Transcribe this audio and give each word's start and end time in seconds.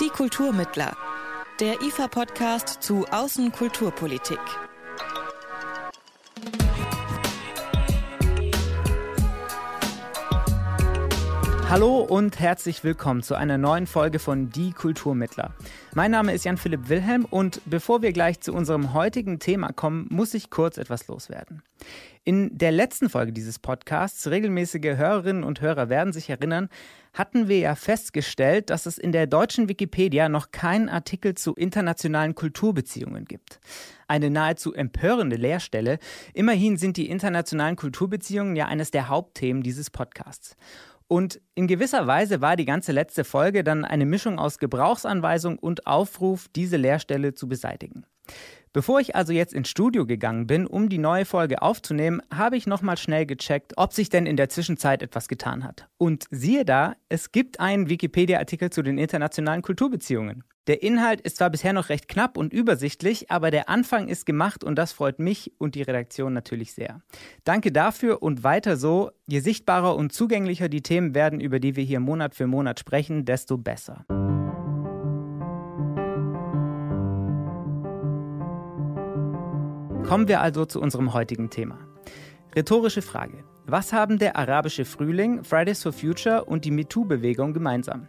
Die 0.00 0.10
Kulturmittler. 0.10 0.96
Der 1.58 1.82
IFA-Podcast 1.82 2.84
zu 2.84 3.04
Außenkulturpolitik. 3.10 4.38
Hallo 11.68 11.98
und 11.98 12.38
herzlich 12.38 12.84
willkommen 12.84 13.24
zu 13.24 13.34
einer 13.34 13.58
neuen 13.58 13.88
Folge 13.88 14.20
von 14.20 14.50
Die 14.50 14.70
Kulturmittler. 14.70 15.52
Mein 15.94 16.12
Name 16.12 16.32
ist 16.32 16.44
Jan-Philipp 16.44 16.88
Wilhelm 16.88 17.24
und 17.24 17.60
bevor 17.66 18.00
wir 18.00 18.12
gleich 18.12 18.40
zu 18.40 18.54
unserem 18.54 18.94
heutigen 18.94 19.40
Thema 19.40 19.72
kommen, 19.72 20.06
muss 20.10 20.32
ich 20.32 20.48
kurz 20.48 20.78
etwas 20.78 21.08
loswerden. 21.08 21.62
In 22.22 22.56
der 22.56 22.70
letzten 22.70 23.10
Folge 23.10 23.32
dieses 23.32 23.58
Podcasts, 23.58 24.28
regelmäßige 24.28 24.96
Hörerinnen 24.96 25.42
und 25.42 25.60
Hörer 25.60 25.88
werden 25.88 26.12
sich 26.12 26.30
erinnern, 26.30 26.68
hatten 27.12 27.48
wir 27.48 27.58
ja 27.58 27.74
festgestellt, 27.74 28.70
dass 28.70 28.86
es 28.86 28.98
in 28.98 29.12
der 29.12 29.26
deutschen 29.26 29.68
Wikipedia 29.68 30.28
noch 30.28 30.50
keinen 30.50 30.88
Artikel 30.88 31.34
zu 31.34 31.54
internationalen 31.54 32.34
Kulturbeziehungen 32.34 33.24
gibt. 33.24 33.60
Eine 34.06 34.30
nahezu 34.30 34.72
empörende 34.72 35.36
Leerstelle. 35.36 35.98
Immerhin 36.34 36.76
sind 36.76 36.96
die 36.96 37.08
internationalen 37.08 37.76
Kulturbeziehungen 37.76 38.56
ja 38.56 38.66
eines 38.66 38.90
der 38.90 39.08
Hauptthemen 39.08 39.62
dieses 39.62 39.90
Podcasts. 39.90 40.56
Und 41.08 41.40
in 41.54 41.66
gewisser 41.66 42.06
Weise 42.06 42.42
war 42.42 42.54
die 42.56 42.66
ganze 42.66 42.92
letzte 42.92 43.24
Folge 43.24 43.64
dann 43.64 43.84
eine 43.84 44.04
Mischung 44.04 44.38
aus 44.38 44.58
Gebrauchsanweisung 44.58 45.58
und 45.58 45.86
Aufruf, 45.86 46.48
diese 46.54 46.76
Leerstelle 46.76 47.34
zu 47.34 47.48
beseitigen. 47.48 48.04
Bevor 48.72 49.00
ich 49.00 49.16
also 49.16 49.32
jetzt 49.32 49.54
ins 49.54 49.68
Studio 49.68 50.06
gegangen 50.06 50.46
bin, 50.46 50.66
um 50.66 50.88
die 50.88 50.98
neue 50.98 51.24
Folge 51.24 51.62
aufzunehmen, 51.62 52.20
habe 52.34 52.56
ich 52.56 52.66
nochmal 52.66 52.96
schnell 52.96 53.26
gecheckt, 53.26 53.72
ob 53.76 53.92
sich 53.92 54.08
denn 54.10 54.26
in 54.26 54.36
der 54.36 54.48
Zwischenzeit 54.48 55.02
etwas 55.02 55.28
getan 55.28 55.64
hat. 55.64 55.88
Und 55.96 56.26
siehe 56.30 56.64
da, 56.64 56.96
es 57.08 57.32
gibt 57.32 57.60
einen 57.60 57.88
Wikipedia-Artikel 57.88 58.70
zu 58.70 58.82
den 58.82 58.98
internationalen 58.98 59.62
Kulturbeziehungen. 59.62 60.44
Der 60.68 60.82
Inhalt 60.82 61.22
ist 61.22 61.38
zwar 61.38 61.48
bisher 61.48 61.72
noch 61.72 61.88
recht 61.88 62.08
knapp 62.08 62.36
und 62.36 62.52
übersichtlich, 62.52 63.30
aber 63.30 63.50
der 63.50 63.70
Anfang 63.70 64.08
ist 64.08 64.26
gemacht 64.26 64.62
und 64.62 64.76
das 64.76 64.92
freut 64.92 65.18
mich 65.18 65.52
und 65.56 65.74
die 65.74 65.82
Redaktion 65.82 66.34
natürlich 66.34 66.74
sehr. 66.74 67.00
Danke 67.44 67.72
dafür 67.72 68.22
und 68.22 68.44
weiter 68.44 68.76
so. 68.76 69.10
Je 69.26 69.40
sichtbarer 69.40 69.96
und 69.96 70.12
zugänglicher 70.12 70.68
die 70.68 70.82
Themen 70.82 71.14
werden, 71.14 71.40
über 71.40 71.58
die 71.58 71.74
wir 71.74 71.84
hier 71.84 72.00
Monat 72.00 72.34
für 72.34 72.46
Monat 72.46 72.80
sprechen, 72.80 73.24
desto 73.24 73.56
besser. 73.56 74.04
Kommen 80.08 80.26
wir 80.26 80.40
also 80.40 80.64
zu 80.64 80.80
unserem 80.80 81.12
heutigen 81.12 81.50
Thema. 81.50 81.76
Rhetorische 82.56 83.02
Frage. 83.02 83.44
Was 83.66 83.92
haben 83.92 84.18
der 84.18 84.36
arabische 84.36 84.86
Frühling, 84.86 85.44
Fridays 85.44 85.82
for 85.82 85.92
Future 85.92 86.46
und 86.46 86.64
die 86.64 86.70
MeToo-Bewegung 86.70 87.52
gemeinsam? 87.52 88.08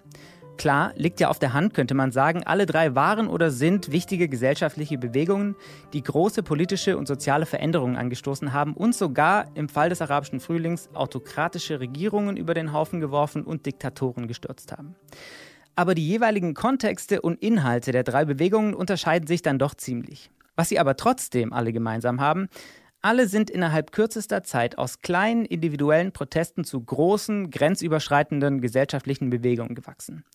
Klar, 0.56 0.94
liegt 0.96 1.20
ja 1.20 1.28
auf 1.28 1.40
der 1.40 1.52
Hand, 1.52 1.74
könnte 1.74 1.96
man 1.96 2.14
sagen, 2.14 2.44
alle 2.46 2.66
drei 2.66 2.96
waren 2.96 3.28
oder 3.28 3.52
sind 3.52 3.92
wichtige 3.92 4.30
gesellschaftliche 4.30 4.98
Bewegungen, 4.98 5.58
die 5.92 6.02
große 6.02 6.42
politische 6.42 6.98
und 6.98 7.06
soziale 7.06 7.46
Veränderungen 7.46 7.98
angestoßen 7.98 8.54
haben 8.54 8.76
und 8.76 8.96
sogar 8.96 9.48
im 9.56 9.68
Fall 9.68 9.90
des 9.90 10.02
arabischen 10.02 10.40
Frühlings 10.40 10.88
autokratische 10.94 11.82
Regierungen 11.82 12.38
über 12.38 12.54
den 12.54 12.72
Haufen 12.72 13.02
geworfen 13.02 13.44
und 13.44 13.66
Diktatoren 13.66 14.30
gestürzt 14.30 14.72
haben. 14.72 14.96
Aber 15.76 15.96
die 15.96 16.08
jeweiligen 16.08 16.54
Kontexte 16.54 17.22
und 17.22 17.44
Inhalte 17.44 17.92
der 17.92 18.04
drei 18.04 18.24
Bewegungen 18.24 18.74
unterscheiden 18.74 19.28
sich 19.28 19.42
dann 19.42 19.60
doch 19.60 19.76
ziemlich. 19.76 20.32
Was 20.60 20.68
sie 20.68 20.78
aber 20.78 20.98
trotzdem 20.98 21.54
alle 21.54 21.72
gemeinsam 21.72 22.20
haben, 22.20 22.50
alle 23.02 23.30
sind 23.30 23.50
innerhalb 23.50 23.94
kürzester 23.94 24.44
Zeit 24.44 24.78
aus 24.78 25.00
kleinen 25.00 25.46
individuellen 25.46 26.12
Protesten 26.12 26.66
zu 26.66 26.82
großen, 26.82 27.50
grenzüberschreitenden 27.50 28.60
gesellschaftlichen 28.60 29.30
Bewegungen 29.30 29.74
gewachsen. 29.74 30.26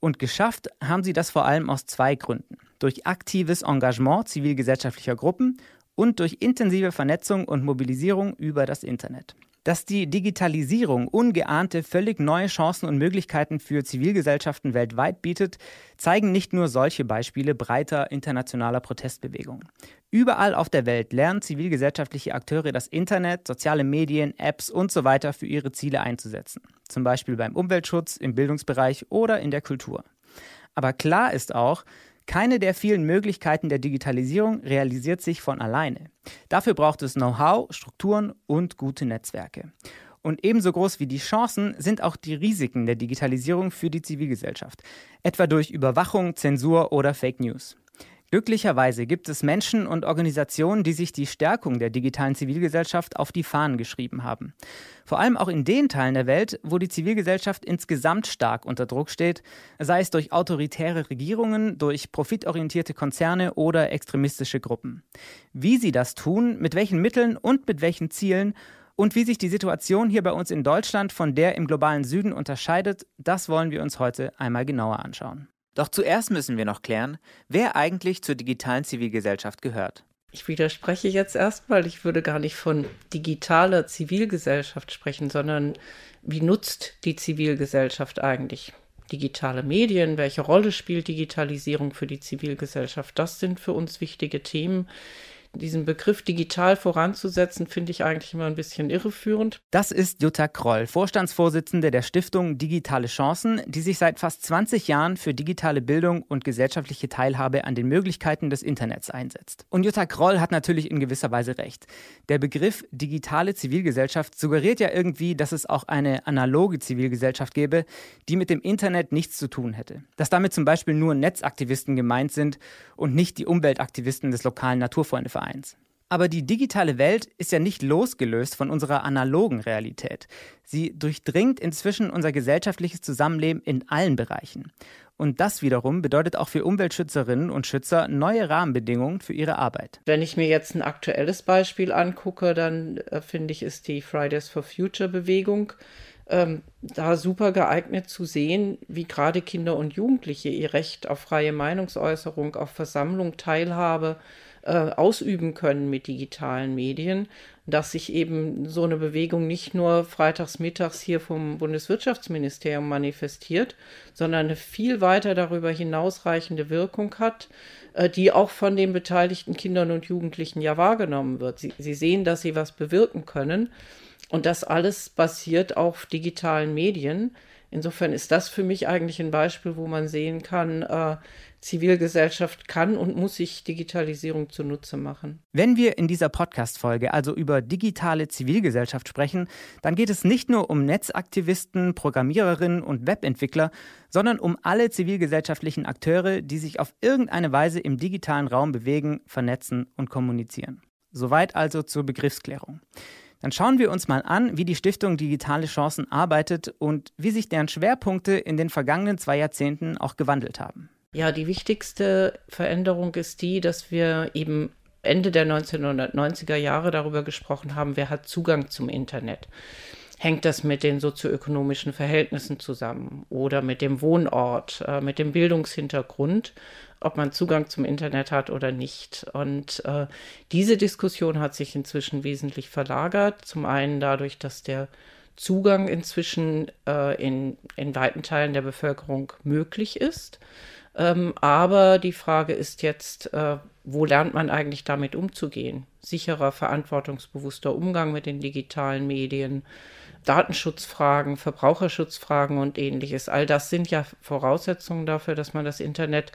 Und 0.00 0.18
geschafft 0.18 0.68
haben 0.82 1.04
sie 1.04 1.12
das 1.12 1.28
vor 1.28 1.44
allem 1.44 1.68
aus 1.68 1.84
zwei 1.84 2.14
Gründen. 2.14 2.56
Durch 2.78 3.06
aktives 3.06 3.60
Engagement 3.60 4.26
zivilgesellschaftlicher 4.26 5.16
Gruppen 5.16 5.58
und 5.94 6.18
durch 6.18 6.38
intensive 6.40 6.90
Vernetzung 6.90 7.44
und 7.44 7.62
Mobilisierung 7.62 8.36
über 8.36 8.64
das 8.64 8.84
Internet. 8.84 9.36
Dass 9.64 9.86
die 9.86 10.06
Digitalisierung 10.06 11.08
ungeahnte, 11.08 11.82
völlig 11.82 12.20
neue 12.20 12.48
Chancen 12.48 12.86
und 12.86 12.98
Möglichkeiten 12.98 13.60
für 13.60 13.82
Zivilgesellschaften 13.82 14.74
weltweit 14.74 15.22
bietet, 15.22 15.56
zeigen 15.96 16.32
nicht 16.32 16.52
nur 16.52 16.68
solche 16.68 17.06
Beispiele 17.06 17.54
breiter 17.54 18.12
internationaler 18.12 18.80
Protestbewegungen. 18.80 19.66
Überall 20.10 20.54
auf 20.54 20.68
der 20.68 20.84
Welt 20.84 21.14
lernen 21.14 21.40
zivilgesellschaftliche 21.40 22.34
Akteure 22.34 22.72
das 22.72 22.86
Internet, 22.86 23.48
soziale 23.48 23.84
Medien, 23.84 24.38
Apps 24.38 24.68
und 24.68 24.92
so 24.92 25.02
weiter 25.02 25.32
für 25.32 25.46
ihre 25.46 25.72
Ziele 25.72 26.02
einzusetzen. 26.02 26.60
Zum 26.86 27.02
Beispiel 27.02 27.36
beim 27.36 27.56
Umweltschutz, 27.56 28.18
im 28.18 28.34
Bildungsbereich 28.34 29.06
oder 29.08 29.40
in 29.40 29.50
der 29.50 29.62
Kultur. 29.62 30.04
Aber 30.74 30.92
klar 30.92 31.32
ist 31.32 31.54
auch, 31.54 31.84
keine 32.26 32.58
der 32.58 32.74
vielen 32.74 33.04
Möglichkeiten 33.04 33.68
der 33.68 33.78
Digitalisierung 33.78 34.60
realisiert 34.60 35.20
sich 35.20 35.40
von 35.40 35.60
alleine. 35.60 36.10
Dafür 36.48 36.74
braucht 36.74 37.02
es 37.02 37.14
Know-how, 37.14 37.68
Strukturen 37.70 38.32
und 38.46 38.76
gute 38.76 39.04
Netzwerke. 39.04 39.72
Und 40.22 40.42
ebenso 40.42 40.72
groß 40.72 41.00
wie 41.00 41.06
die 41.06 41.18
Chancen 41.18 41.74
sind 41.78 42.02
auch 42.02 42.16
die 42.16 42.34
Risiken 42.34 42.86
der 42.86 42.94
Digitalisierung 42.94 43.70
für 43.70 43.90
die 43.90 44.00
Zivilgesellschaft, 44.00 44.82
etwa 45.22 45.46
durch 45.46 45.70
Überwachung, 45.70 46.34
Zensur 46.34 46.92
oder 46.92 47.12
Fake 47.12 47.40
News. 47.40 47.76
Glücklicherweise 48.30 49.06
gibt 49.06 49.28
es 49.28 49.42
Menschen 49.42 49.86
und 49.86 50.04
Organisationen, 50.04 50.82
die 50.82 50.92
sich 50.92 51.12
die 51.12 51.26
Stärkung 51.26 51.78
der 51.78 51.90
digitalen 51.90 52.34
Zivilgesellschaft 52.34 53.16
auf 53.16 53.30
die 53.30 53.44
Fahnen 53.44 53.78
geschrieben 53.78 54.24
haben. 54.24 54.54
Vor 55.04 55.20
allem 55.20 55.36
auch 55.36 55.48
in 55.48 55.64
den 55.64 55.88
Teilen 55.88 56.14
der 56.14 56.26
Welt, 56.26 56.58
wo 56.64 56.78
die 56.78 56.88
Zivilgesellschaft 56.88 57.64
insgesamt 57.64 58.26
stark 58.26 58.64
unter 58.66 58.86
Druck 58.86 59.10
steht, 59.10 59.42
sei 59.78 60.00
es 60.00 60.10
durch 60.10 60.32
autoritäre 60.32 61.10
Regierungen, 61.10 61.78
durch 61.78 62.10
profitorientierte 62.10 62.94
Konzerne 62.94 63.54
oder 63.54 63.92
extremistische 63.92 64.58
Gruppen. 64.58 65.04
Wie 65.52 65.76
sie 65.76 65.92
das 65.92 66.14
tun, 66.14 66.58
mit 66.58 66.74
welchen 66.74 67.00
Mitteln 67.00 67.36
und 67.36 67.68
mit 67.68 67.82
welchen 67.82 68.10
Zielen 68.10 68.54
und 68.96 69.14
wie 69.14 69.24
sich 69.24 69.38
die 69.38 69.48
Situation 69.48 70.08
hier 70.08 70.22
bei 70.22 70.32
uns 70.32 70.50
in 70.50 70.64
Deutschland 70.64 71.12
von 71.12 71.34
der 71.34 71.56
im 71.56 71.66
globalen 71.66 72.04
Süden 72.04 72.32
unterscheidet, 72.32 73.06
das 73.18 73.48
wollen 73.48 73.70
wir 73.70 73.82
uns 73.82 73.98
heute 73.98 74.32
einmal 74.38 74.64
genauer 74.64 75.00
anschauen. 75.00 75.48
Doch 75.74 75.88
zuerst 75.88 76.30
müssen 76.30 76.56
wir 76.56 76.64
noch 76.64 76.82
klären, 76.82 77.18
wer 77.48 77.76
eigentlich 77.76 78.22
zur 78.22 78.34
digitalen 78.34 78.84
Zivilgesellschaft 78.84 79.62
gehört. 79.62 80.04
Ich 80.30 80.48
widerspreche 80.48 81.08
jetzt 81.08 81.36
erstmal, 81.36 81.86
ich 81.86 82.04
würde 82.04 82.20
gar 82.20 82.40
nicht 82.40 82.56
von 82.56 82.86
digitaler 83.12 83.86
Zivilgesellschaft 83.86 84.90
sprechen, 84.90 85.30
sondern 85.30 85.74
wie 86.22 86.40
nutzt 86.40 86.94
die 87.04 87.14
Zivilgesellschaft 87.14 88.20
eigentlich 88.20 88.72
digitale 89.12 89.62
Medien? 89.62 90.16
Welche 90.16 90.40
Rolle 90.40 90.72
spielt 90.72 91.08
Digitalisierung 91.08 91.92
für 91.92 92.06
die 92.06 92.20
Zivilgesellschaft? 92.20 93.18
Das 93.18 93.38
sind 93.38 93.60
für 93.60 93.72
uns 93.72 94.00
wichtige 94.00 94.42
Themen, 94.42 94.88
diesen 95.54 95.84
Begriff 95.84 96.22
digital 96.22 96.76
voranzusetzen, 96.76 97.66
finde 97.66 97.90
ich 97.90 98.04
eigentlich 98.04 98.34
immer 98.34 98.46
ein 98.46 98.54
bisschen 98.54 98.90
irreführend. 98.90 99.60
Das 99.70 99.90
ist 99.90 100.22
Jutta 100.22 100.48
Kroll, 100.48 100.86
Vorstandsvorsitzende 100.86 101.90
der 101.90 102.02
Stiftung 102.02 102.58
Digitale 102.58 103.06
Chancen, 103.06 103.62
die 103.66 103.80
sich 103.80 103.98
seit 103.98 104.18
fast 104.18 104.42
20 104.42 104.88
Jahren 104.88 105.16
für 105.16 105.34
digitale 105.34 105.80
Bildung 105.80 106.22
und 106.22 106.44
gesellschaftliche 106.44 107.08
Teilhabe 107.08 107.64
an 107.64 107.74
den 107.74 107.88
Möglichkeiten 107.88 108.50
des 108.50 108.62
Internets 108.62 109.10
einsetzt. 109.10 109.66
Und 109.70 109.84
Jutta 109.84 110.06
Kroll 110.06 110.40
hat 110.40 110.50
natürlich 110.50 110.90
in 110.90 111.00
gewisser 111.00 111.30
Weise 111.30 111.58
recht. 111.58 111.86
Der 112.28 112.38
Begriff 112.38 112.84
digitale 112.90 113.54
Zivilgesellschaft 113.54 114.38
suggeriert 114.38 114.80
ja 114.80 114.90
irgendwie, 114.90 115.34
dass 115.34 115.52
es 115.52 115.66
auch 115.66 115.84
eine 115.84 116.26
analoge 116.26 116.78
Zivilgesellschaft 116.78 117.54
gäbe, 117.54 117.84
die 118.28 118.36
mit 118.36 118.50
dem 118.50 118.60
Internet 118.60 119.12
nichts 119.12 119.36
zu 119.36 119.48
tun 119.48 119.72
hätte. 119.72 120.02
Dass 120.16 120.30
damit 120.30 120.52
zum 120.52 120.64
Beispiel 120.64 120.94
nur 120.94 121.14
Netzaktivisten 121.14 121.96
gemeint 121.96 122.32
sind 122.32 122.58
und 122.96 123.14
nicht 123.14 123.38
die 123.38 123.46
Umweltaktivisten 123.46 124.30
des 124.30 124.44
lokalen 124.44 124.78
Naturfreundevereins. 124.78 125.43
Vereins. 125.44 125.76
Aber 126.10 126.28
die 126.28 126.46
digitale 126.46 126.98
Welt 126.98 127.26
ist 127.38 127.50
ja 127.50 127.58
nicht 127.58 127.82
losgelöst 127.82 128.56
von 128.56 128.70
unserer 128.70 129.04
analogen 129.04 129.60
Realität. 129.60 130.28
Sie 130.62 130.96
durchdringt 130.96 131.58
inzwischen 131.58 132.10
unser 132.10 132.30
gesellschaftliches 132.30 133.00
Zusammenleben 133.00 133.62
in 133.62 133.88
allen 133.88 134.14
Bereichen. 134.14 134.70
Und 135.16 135.40
das 135.40 135.62
wiederum 135.62 136.02
bedeutet 136.02 136.36
auch 136.36 136.48
für 136.48 136.64
Umweltschützerinnen 136.64 137.50
und 137.50 137.66
Schützer 137.66 138.06
neue 138.08 138.48
Rahmenbedingungen 138.48 139.20
für 139.20 139.32
ihre 139.32 139.58
Arbeit. 139.58 140.00
Wenn 140.06 140.22
ich 140.22 140.36
mir 140.36 140.46
jetzt 140.46 140.74
ein 140.74 140.82
aktuelles 140.82 141.42
Beispiel 141.42 141.92
angucke, 141.92 142.52
dann 142.52 142.98
äh, 142.98 143.20
finde 143.20 143.52
ich, 143.52 143.62
ist 143.62 143.88
die 143.88 144.02
Fridays 144.02 144.48
for 144.48 144.62
Future 144.62 145.08
Bewegung 145.08 145.72
ähm, 146.28 146.62
da 146.80 147.16
super 147.16 147.52
geeignet 147.52 148.08
zu 148.08 148.24
sehen, 148.24 148.78
wie 148.88 149.04
gerade 149.04 149.42
Kinder 149.42 149.76
und 149.76 149.94
Jugendliche 149.94 150.48
ihr 150.48 150.72
Recht 150.72 151.08
auf 151.08 151.20
freie 151.20 151.52
Meinungsäußerung, 151.52 152.56
auf 152.56 152.70
Versammlung, 152.70 153.36
Teilhabe, 153.36 154.16
äh, 154.64 154.90
ausüben 154.90 155.54
können 155.54 155.90
mit 155.90 156.06
digitalen 156.06 156.74
Medien, 156.74 157.28
dass 157.66 157.92
sich 157.92 158.12
eben 158.12 158.68
so 158.68 158.84
eine 158.84 158.96
Bewegung 158.96 159.46
nicht 159.46 159.74
nur 159.74 160.04
freitags 160.04 160.58
mittags 160.58 161.00
hier 161.00 161.20
vom 161.20 161.58
Bundeswirtschaftsministerium 161.58 162.88
manifestiert, 162.88 163.76
sondern 164.12 164.46
eine 164.46 164.56
viel 164.56 165.00
weiter 165.00 165.34
darüber 165.34 165.70
hinausreichende 165.70 166.70
Wirkung 166.70 167.14
hat, 167.18 167.48
äh, 167.92 168.08
die 168.08 168.32
auch 168.32 168.50
von 168.50 168.76
den 168.76 168.92
beteiligten 168.92 169.56
Kindern 169.56 169.90
und 169.90 170.06
Jugendlichen 170.06 170.60
ja 170.60 170.76
wahrgenommen 170.76 171.40
wird. 171.40 171.58
Sie, 171.58 171.72
sie 171.78 171.94
sehen, 171.94 172.24
dass 172.24 172.42
sie 172.42 172.54
was 172.54 172.72
bewirken 172.72 173.26
können. 173.26 173.70
Und 174.30 174.46
das 174.46 174.64
alles 174.64 175.10
basiert 175.10 175.76
auf 175.76 176.06
digitalen 176.06 176.74
Medien. 176.74 177.36
Insofern 177.74 178.12
ist 178.12 178.30
das 178.30 178.48
für 178.48 178.62
mich 178.62 178.86
eigentlich 178.86 179.20
ein 179.20 179.32
Beispiel, 179.32 179.74
wo 179.74 179.88
man 179.88 180.06
sehen 180.06 180.42
kann, 180.42 180.82
äh, 180.82 181.16
Zivilgesellschaft 181.60 182.68
kann 182.68 182.96
und 182.96 183.16
muss 183.16 183.34
sich 183.34 183.64
Digitalisierung 183.64 184.48
zunutze 184.48 184.96
machen. 184.96 185.42
Wenn 185.52 185.76
wir 185.76 185.98
in 185.98 186.06
dieser 186.06 186.28
Podcast-Folge 186.28 187.12
also 187.12 187.34
über 187.34 187.62
digitale 187.62 188.28
Zivilgesellschaft 188.28 189.08
sprechen, 189.08 189.48
dann 189.82 189.96
geht 189.96 190.08
es 190.08 190.22
nicht 190.22 190.48
nur 190.48 190.70
um 190.70 190.84
Netzaktivisten, 190.84 191.96
Programmiererinnen 191.96 192.80
und 192.80 193.08
Webentwickler, 193.08 193.72
sondern 194.08 194.38
um 194.38 194.56
alle 194.62 194.90
zivilgesellschaftlichen 194.90 195.84
Akteure, 195.84 196.42
die 196.42 196.58
sich 196.58 196.78
auf 196.78 196.94
irgendeine 197.00 197.50
Weise 197.50 197.80
im 197.80 197.96
digitalen 197.96 198.46
Raum 198.46 198.70
bewegen, 198.70 199.20
vernetzen 199.26 199.92
und 199.96 200.10
kommunizieren. 200.10 200.80
Soweit 201.10 201.56
also 201.56 201.82
zur 201.82 202.04
Begriffsklärung. 202.04 202.78
Dann 203.44 203.52
schauen 203.52 203.78
wir 203.78 203.90
uns 203.90 204.08
mal 204.08 204.22
an, 204.22 204.56
wie 204.56 204.64
die 204.64 204.74
Stiftung 204.74 205.18
Digitale 205.18 205.66
Chancen 205.66 206.10
arbeitet 206.10 206.74
und 206.78 207.12
wie 207.18 207.30
sich 207.30 207.50
deren 207.50 207.68
Schwerpunkte 207.68 208.32
in 208.32 208.56
den 208.56 208.70
vergangenen 208.70 209.18
zwei 209.18 209.36
Jahrzehnten 209.36 209.98
auch 209.98 210.16
gewandelt 210.16 210.60
haben. 210.60 210.88
Ja, 211.12 211.30
die 211.30 211.46
wichtigste 211.46 212.38
Veränderung 212.48 213.14
ist 213.16 213.42
die, 213.42 213.60
dass 213.60 213.90
wir 213.90 214.30
eben 214.32 214.72
Ende 215.02 215.30
der 215.30 215.46
1990er 215.46 216.56
Jahre 216.56 216.90
darüber 216.90 217.22
gesprochen 217.22 217.74
haben, 217.74 217.98
wer 217.98 218.08
hat 218.08 218.26
Zugang 218.26 218.70
zum 218.70 218.88
Internet. 218.88 219.46
Hängt 220.24 220.46
das 220.46 220.64
mit 220.64 220.82
den 220.82 221.00
sozioökonomischen 221.00 221.92
Verhältnissen 221.92 222.58
zusammen 222.58 223.26
oder 223.28 223.60
mit 223.60 223.82
dem 223.82 224.00
Wohnort, 224.00 224.82
äh, 224.88 225.02
mit 225.02 225.18
dem 225.18 225.32
Bildungshintergrund, 225.32 226.54
ob 226.98 227.18
man 227.18 227.30
Zugang 227.30 227.68
zum 227.68 227.84
Internet 227.84 228.32
hat 228.32 228.48
oder 228.48 228.72
nicht. 228.72 229.26
Und 229.34 229.84
äh, 229.84 230.06
diese 230.50 230.78
Diskussion 230.78 231.40
hat 231.40 231.54
sich 231.54 231.76
inzwischen 231.76 232.24
wesentlich 232.24 232.70
verlagert. 232.70 233.44
Zum 233.44 233.66
einen 233.66 234.00
dadurch, 234.00 234.38
dass 234.38 234.62
der 234.62 234.88
Zugang 235.36 235.88
inzwischen 235.88 236.72
äh, 236.88 237.22
in, 237.22 237.58
in 237.76 237.94
weiten 237.94 238.22
Teilen 238.22 238.54
der 238.54 238.62
Bevölkerung 238.62 239.30
möglich 239.42 240.00
ist. 240.00 240.38
Ähm, 240.96 241.34
aber 241.42 241.98
die 241.98 242.12
Frage 242.12 242.54
ist 242.54 242.80
jetzt, 242.82 243.34
äh, 243.34 243.58
wo 243.84 244.06
lernt 244.06 244.32
man 244.32 244.48
eigentlich 244.48 244.84
damit 244.84 245.16
umzugehen? 245.16 245.86
Sicherer, 246.00 246.50
verantwortungsbewusster 246.50 247.74
Umgang 247.74 248.12
mit 248.12 248.24
den 248.24 248.40
digitalen 248.40 249.06
Medien, 249.06 249.64
Datenschutzfragen, 250.24 251.36
Verbraucherschutzfragen 251.36 252.58
und 252.58 252.78
ähnliches. 252.78 253.28
All 253.28 253.46
das 253.46 253.70
sind 253.70 253.90
ja 253.90 254.04
Voraussetzungen 254.20 255.06
dafür, 255.06 255.34
dass 255.34 255.54
man 255.54 255.64
das 255.64 255.80
Internet 255.80 256.32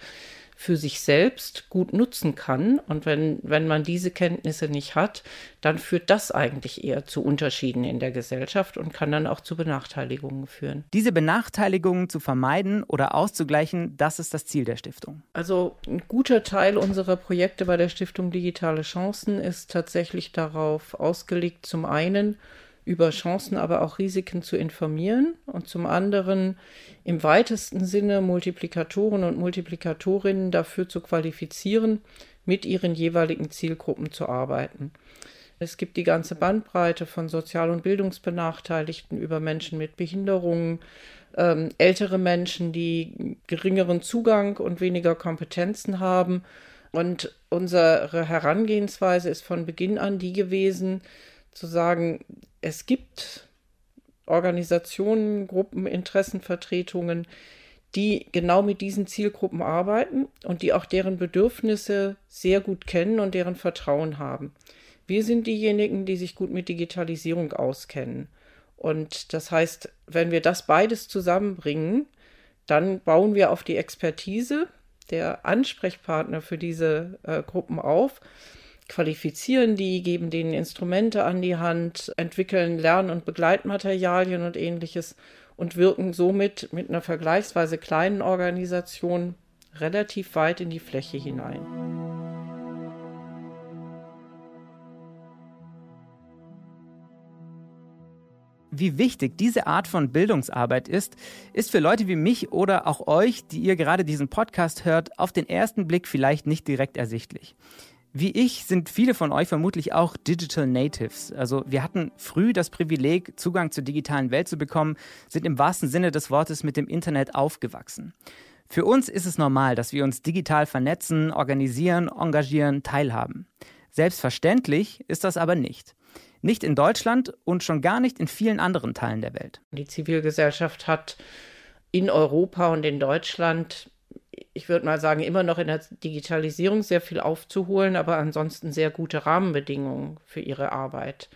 für 0.60 0.76
sich 0.76 1.00
selbst 1.00 1.70
gut 1.70 1.94
nutzen 1.94 2.36
kann. 2.36 2.80
Und 2.80 3.06
wenn, 3.06 3.40
wenn 3.44 3.66
man 3.66 3.86
diese 3.86 4.12
Kenntnisse 4.12 4.68
nicht 4.68 4.94
hat, 4.94 5.24
dann 5.62 5.78
führt 5.78 6.10
das 6.10 6.32
eigentlich 6.32 6.84
eher 6.84 7.06
zu 7.06 7.24
Unterschieden 7.24 7.86
in 7.86 8.02
der 8.02 8.12
Gesellschaft 8.12 8.78
und 8.78 8.94
kann 8.94 9.10
dann 9.10 9.26
auch 9.26 9.40
zu 9.40 9.56
Benachteiligungen 9.56 10.48
führen. 10.48 10.84
Diese 10.92 11.14
Benachteiligungen 11.14 12.10
zu 12.10 12.20
vermeiden 12.20 12.84
oder 12.84 13.16
auszugleichen, 13.16 13.96
das 13.96 14.20
ist 14.20 14.34
das 14.34 14.46
Ziel 14.46 14.66
der 14.66 14.76
Stiftung. 14.76 15.22
Also 15.32 15.78
ein 15.88 16.02
guter 16.10 16.44
Teil 16.44 16.78
unserer 16.78 17.16
Projekte 17.16 17.64
bei 17.64 17.78
der 17.78 17.88
Stiftung 17.88 18.30
Digitale 18.30 18.82
Chancen 18.82 19.40
ist 19.40 19.72
tatsächlich 19.72 20.34
darauf 20.34 20.94
ausgelegt, 20.94 21.68
zum 21.68 21.86
einen 21.86 22.38
über 22.90 23.12
Chancen, 23.12 23.56
aber 23.56 23.84
auch 23.84 24.00
Risiken 24.00 24.42
zu 24.42 24.58
informieren 24.58 25.36
und 25.46 25.68
zum 25.68 25.86
anderen 25.86 26.58
im 27.04 27.22
weitesten 27.22 27.86
Sinne 27.86 28.20
Multiplikatoren 28.20 29.24
und 29.24 29.38
Multiplikatorinnen 29.38 30.50
dafür 30.50 30.90
zu 30.90 31.00
qualifizieren, 31.00 32.02
mit 32.46 32.66
ihren 32.66 32.96
jeweiligen 32.96 33.52
Zielgruppen 33.52 34.12
zu 34.12 34.28
arbeiten. 34.28 34.92
Es 35.60 35.78
gibt 35.78 35.98
die 35.98 36.04
ganze 36.04 36.34
Bandbreite 36.34 37.06
von 37.06 37.30
Sozial- 37.30 37.70
und 37.70 37.84
Bildungsbenachteiligten 37.84 39.20
über 39.20 39.40
Menschen 39.40 39.78
mit 39.78 39.96
Behinderungen, 39.96 40.80
ähm, 41.38 41.70
ältere 41.78 42.18
Menschen, 42.18 42.72
die 42.72 43.38
geringeren 43.46 44.02
Zugang 44.02 44.58
und 44.58 44.82
weniger 44.82 45.14
Kompetenzen 45.14 46.00
haben. 46.00 46.44
Und 46.92 47.36
unsere 47.50 48.28
Herangehensweise 48.28 49.30
ist 49.30 49.44
von 49.44 49.68
Beginn 49.68 50.00
an 50.00 50.18
die 50.18 50.34
gewesen, 50.34 51.02
zu 51.52 51.68
sagen, 51.68 52.24
es 52.62 52.86
gibt 52.86 53.48
Organisationen, 54.26 55.48
Gruppen, 55.48 55.88
Interessenvertretungen, 55.88 57.28
die 57.96 58.28
genau 58.32 58.62
mit 58.62 58.82
diesen 58.82 59.08
Zielgruppen 59.08 59.62
arbeiten 59.62 60.28
und 60.44 60.62
die 60.62 60.74
auch 60.74 60.86
deren 60.86 61.18
Bedürfnisse 61.18 62.16
sehr 62.28 62.62
gut 62.62 62.86
kennen 62.86 63.20
und 63.20 63.34
deren 63.34 63.56
Vertrauen 63.56 64.20
haben. 64.20 64.54
Wir 65.08 65.24
sind 65.24 65.48
diejenigen, 65.48 66.06
die 66.06 66.18
sich 66.18 66.36
gut 66.36 66.52
mit 66.52 66.70
Digitalisierung 66.70 67.52
auskennen. 67.54 68.28
Und 68.78 69.34
das 69.34 69.50
heißt, 69.50 69.90
wenn 70.06 70.30
wir 70.30 70.42
das 70.42 70.68
beides 70.68 71.08
zusammenbringen, 71.08 72.06
dann 72.68 73.00
bauen 73.00 73.34
wir 73.34 73.50
auf 73.50 73.64
die 73.64 73.76
Expertise 73.76 74.68
der 75.10 75.46
Ansprechpartner 75.46 76.42
für 76.42 76.60
diese 76.60 77.18
äh, 77.24 77.42
Gruppen 77.42 77.80
auf 77.80 78.22
qualifizieren 78.90 79.76
die, 79.76 80.04
geben 80.04 80.30
denen 80.30 80.54
Instrumente 80.54 81.24
an 81.24 81.42
die 81.42 81.56
Hand, 81.56 82.12
entwickeln 82.18 82.78
Lern- 82.78 83.12
und 83.12 83.24
Begleitmaterialien 83.24 84.42
und 84.42 84.58
ähnliches 84.58 85.16
und 85.56 85.78
wirken 85.78 86.12
somit 86.12 86.70
mit 86.74 86.90
einer 86.90 87.02
vergleichsweise 87.02 87.78
kleinen 87.78 88.22
Organisation 88.22 89.36
relativ 89.76 90.36
weit 90.36 90.60
in 90.60 90.70
die 90.70 90.80
Fläche 90.80 91.18
hinein. 91.18 91.62
Wie 98.72 98.98
wichtig 98.98 99.38
diese 99.38 99.68
Art 99.68 99.88
von 99.88 100.12
Bildungsarbeit 100.12 100.88
ist, 100.88 101.16
ist 101.54 101.72
für 101.72 101.80
Leute 101.80 102.08
wie 102.08 102.16
mich 102.16 102.52
oder 102.52 102.88
auch 102.88 103.08
euch, 103.08 103.46
die 103.48 103.60
ihr 103.60 103.76
gerade 103.76 104.06
diesen 104.06 104.30
Podcast 104.30 104.86
hört, 104.86 105.20
auf 105.20 105.32
den 105.32 105.50
ersten 105.50 105.88
Blick 105.88 106.08
vielleicht 106.08 106.48
nicht 106.48 106.68
direkt 106.68 106.96
ersichtlich. 106.96 107.56
Wie 108.12 108.32
ich 108.32 108.66
sind 108.66 108.90
viele 108.90 109.14
von 109.14 109.32
euch 109.32 109.48
vermutlich 109.48 109.94
auch 109.94 110.18
Digital 110.18 110.66
Natives. 110.66 111.32
Also 111.32 111.64
wir 111.68 111.84
hatten 111.84 112.12
früh 112.18 112.54
das 112.54 112.72
Privileg, 112.72 113.40
Zugang 113.40 113.72
zur 113.72 113.84
digitalen 113.84 114.32
Welt 114.32 114.48
zu 114.48 114.58
bekommen, 114.58 114.98
sind 115.28 115.46
im 115.46 115.60
wahrsten 115.60 115.90
Sinne 115.90 116.10
des 116.10 116.32
Wortes 116.32 116.64
mit 116.64 116.76
dem 116.76 116.88
Internet 116.88 117.36
aufgewachsen. 117.36 118.14
Für 118.68 118.86
uns 118.86 119.10
ist 119.10 119.26
es 119.26 119.38
normal, 119.38 119.76
dass 119.76 119.94
wir 119.94 120.04
uns 120.04 120.22
digital 120.22 120.66
vernetzen, 120.66 121.32
organisieren, 121.32 122.08
engagieren, 122.08 122.82
teilhaben. 122.82 123.48
Selbstverständlich 123.92 125.04
ist 125.08 125.24
das 125.24 125.38
aber 125.38 125.56
nicht. 125.56 125.96
Nicht 126.42 126.64
in 126.64 126.76
Deutschland 126.76 127.34
und 127.44 127.64
schon 127.64 127.82
gar 127.82 128.00
nicht 128.00 128.20
in 128.20 128.28
vielen 128.28 128.60
anderen 128.60 128.94
Teilen 128.94 129.22
der 129.22 129.34
Welt. 129.34 129.62
Die 129.72 129.86
Zivilgesellschaft 129.86 130.88
hat 130.88 131.18
in 131.92 132.10
Europa 132.10 132.72
und 132.72 132.86
in 132.86 133.00
Deutschland 133.00 133.92
ich 134.54 134.70
würde 134.70 134.86
mal 134.86 135.00
sagen, 135.00 135.22
immer 135.22 135.44
noch 135.44 135.58
in 135.58 135.68
der 135.68 135.82
Digitalisierung 136.04 136.84
sehr 136.84 137.02
viel 137.02 137.20
aufzuholen, 137.20 137.96
aber 137.96 138.18
ansonsten 138.18 138.72
sehr 138.72 138.90
gute 138.90 139.26
Rahmenbedingungen 139.26 140.18
für 140.26 140.42
ihre 140.42 140.72
Arbeit. 140.72 141.30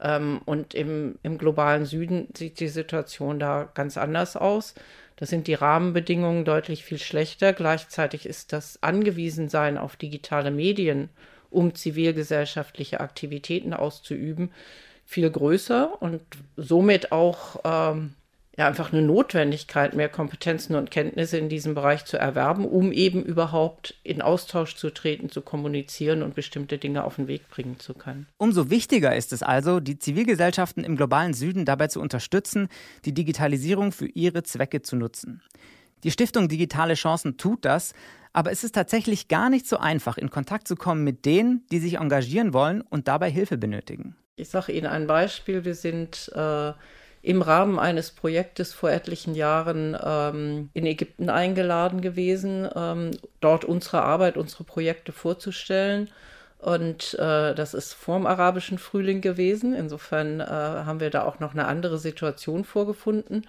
Ähm, 0.00 0.40
und 0.44 0.74
im, 0.74 1.18
im 1.22 1.38
globalen 1.38 1.84
Süden 1.84 2.28
sieht 2.36 2.60
die 2.60 2.68
Situation 2.68 3.38
da 3.38 3.68
ganz 3.74 3.96
anders 3.96 4.36
aus. 4.36 4.74
Da 5.16 5.26
sind 5.26 5.48
die 5.48 5.54
Rahmenbedingungen 5.54 6.44
deutlich 6.44 6.84
viel 6.84 6.98
schlechter. 6.98 7.52
Gleichzeitig 7.52 8.24
ist 8.24 8.52
das 8.52 8.82
Angewiesensein 8.82 9.76
auf 9.76 9.96
digitale 9.96 10.50
Medien, 10.50 11.08
um 11.50 11.74
zivilgesellschaftliche 11.74 13.00
Aktivitäten 13.00 13.74
auszuüben, 13.74 14.52
viel 15.04 15.30
größer 15.30 16.00
und 16.00 16.20
somit 16.56 17.10
auch 17.10 17.60
ähm, 17.64 18.14
ja 18.58 18.66
einfach 18.66 18.92
eine 18.92 19.02
Notwendigkeit, 19.02 19.94
mehr 19.94 20.08
Kompetenzen 20.08 20.74
und 20.74 20.90
Kenntnisse 20.90 21.38
in 21.38 21.48
diesem 21.48 21.76
Bereich 21.76 22.04
zu 22.04 22.18
erwerben, 22.18 22.66
um 22.66 22.90
eben 22.90 23.22
überhaupt 23.22 23.94
in 24.02 24.20
Austausch 24.20 24.74
zu 24.74 24.90
treten, 24.90 25.30
zu 25.30 25.42
kommunizieren 25.42 26.24
und 26.24 26.34
bestimmte 26.34 26.76
Dinge 26.76 27.04
auf 27.04 27.16
den 27.16 27.28
Weg 27.28 27.48
bringen 27.48 27.78
zu 27.78 27.94
können. 27.94 28.26
Umso 28.36 28.68
wichtiger 28.68 29.14
ist 29.14 29.32
es 29.32 29.44
also, 29.44 29.78
die 29.78 30.00
Zivilgesellschaften 30.00 30.82
im 30.82 30.96
globalen 30.96 31.34
Süden 31.34 31.66
dabei 31.66 31.86
zu 31.86 32.00
unterstützen, 32.00 32.68
die 33.04 33.14
Digitalisierung 33.14 33.92
für 33.92 34.06
ihre 34.06 34.42
Zwecke 34.42 34.82
zu 34.82 34.96
nutzen. 34.96 35.40
Die 36.02 36.10
Stiftung 36.10 36.48
Digitale 36.48 36.94
Chancen 36.94 37.36
tut 37.36 37.64
das, 37.64 37.92
aber 38.32 38.50
es 38.50 38.64
ist 38.64 38.74
tatsächlich 38.74 39.28
gar 39.28 39.50
nicht 39.50 39.68
so 39.68 39.78
einfach, 39.78 40.18
in 40.18 40.30
Kontakt 40.30 40.66
zu 40.66 40.74
kommen 40.74 41.04
mit 41.04 41.24
denen, 41.24 41.64
die 41.70 41.78
sich 41.78 41.94
engagieren 41.94 42.52
wollen 42.52 42.80
und 42.82 43.06
dabei 43.06 43.30
Hilfe 43.30 43.56
benötigen. 43.56 44.16
Ich 44.34 44.48
sage 44.48 44.72
Ihnen 44.72 44.86
ein 44.86 45.06
Beispiel. 45.06 45.64
Wir 45.64 45.74
sind 45.74 46.30
äh, 46.34 46.72
im 47.22 47.42
Rahmen 47.42 47.78
eines 47.78 48.10
Projektes 48.10 48.72
vor 48.72 48.90
etlichen 48.90 49.34
Jahren 49.34 49.96
ähm, 50.02 50.70
in 50.74 50.86
Ägypten 50.86 51.30
eingeladen 51.30 52.00
gewesen, 52.00 52.68
ähm, 52.74 53.10
dort 53.40 53.64
unsere 53.64 54.02
Arbeit, 54.02 54.36
unsere 54.36 54.64
Projekte 54.64 55.12
vorzustellen. 55.12 56.10
Und 56.58 57.14
äh, 57.14 57.54
das 57.54 57.74
ist 57.74 57.92
vorm 57.92 58.26
arabischen 58.26 58.78
Frühling 58.78 59.20
gewesen. 59.20 59.74
Insofern 59.74 60.40
äh, 60.40 60.44
haben 60.44 61.00
wir 61.00 61.10
da 61.10 61.24
auch 61.24 61.38
noch 61.38 61.52
eine 61.52 61.66
andere 61.66 61.98
Situation 61.98 62.64
vorgefunden 62.64 63.46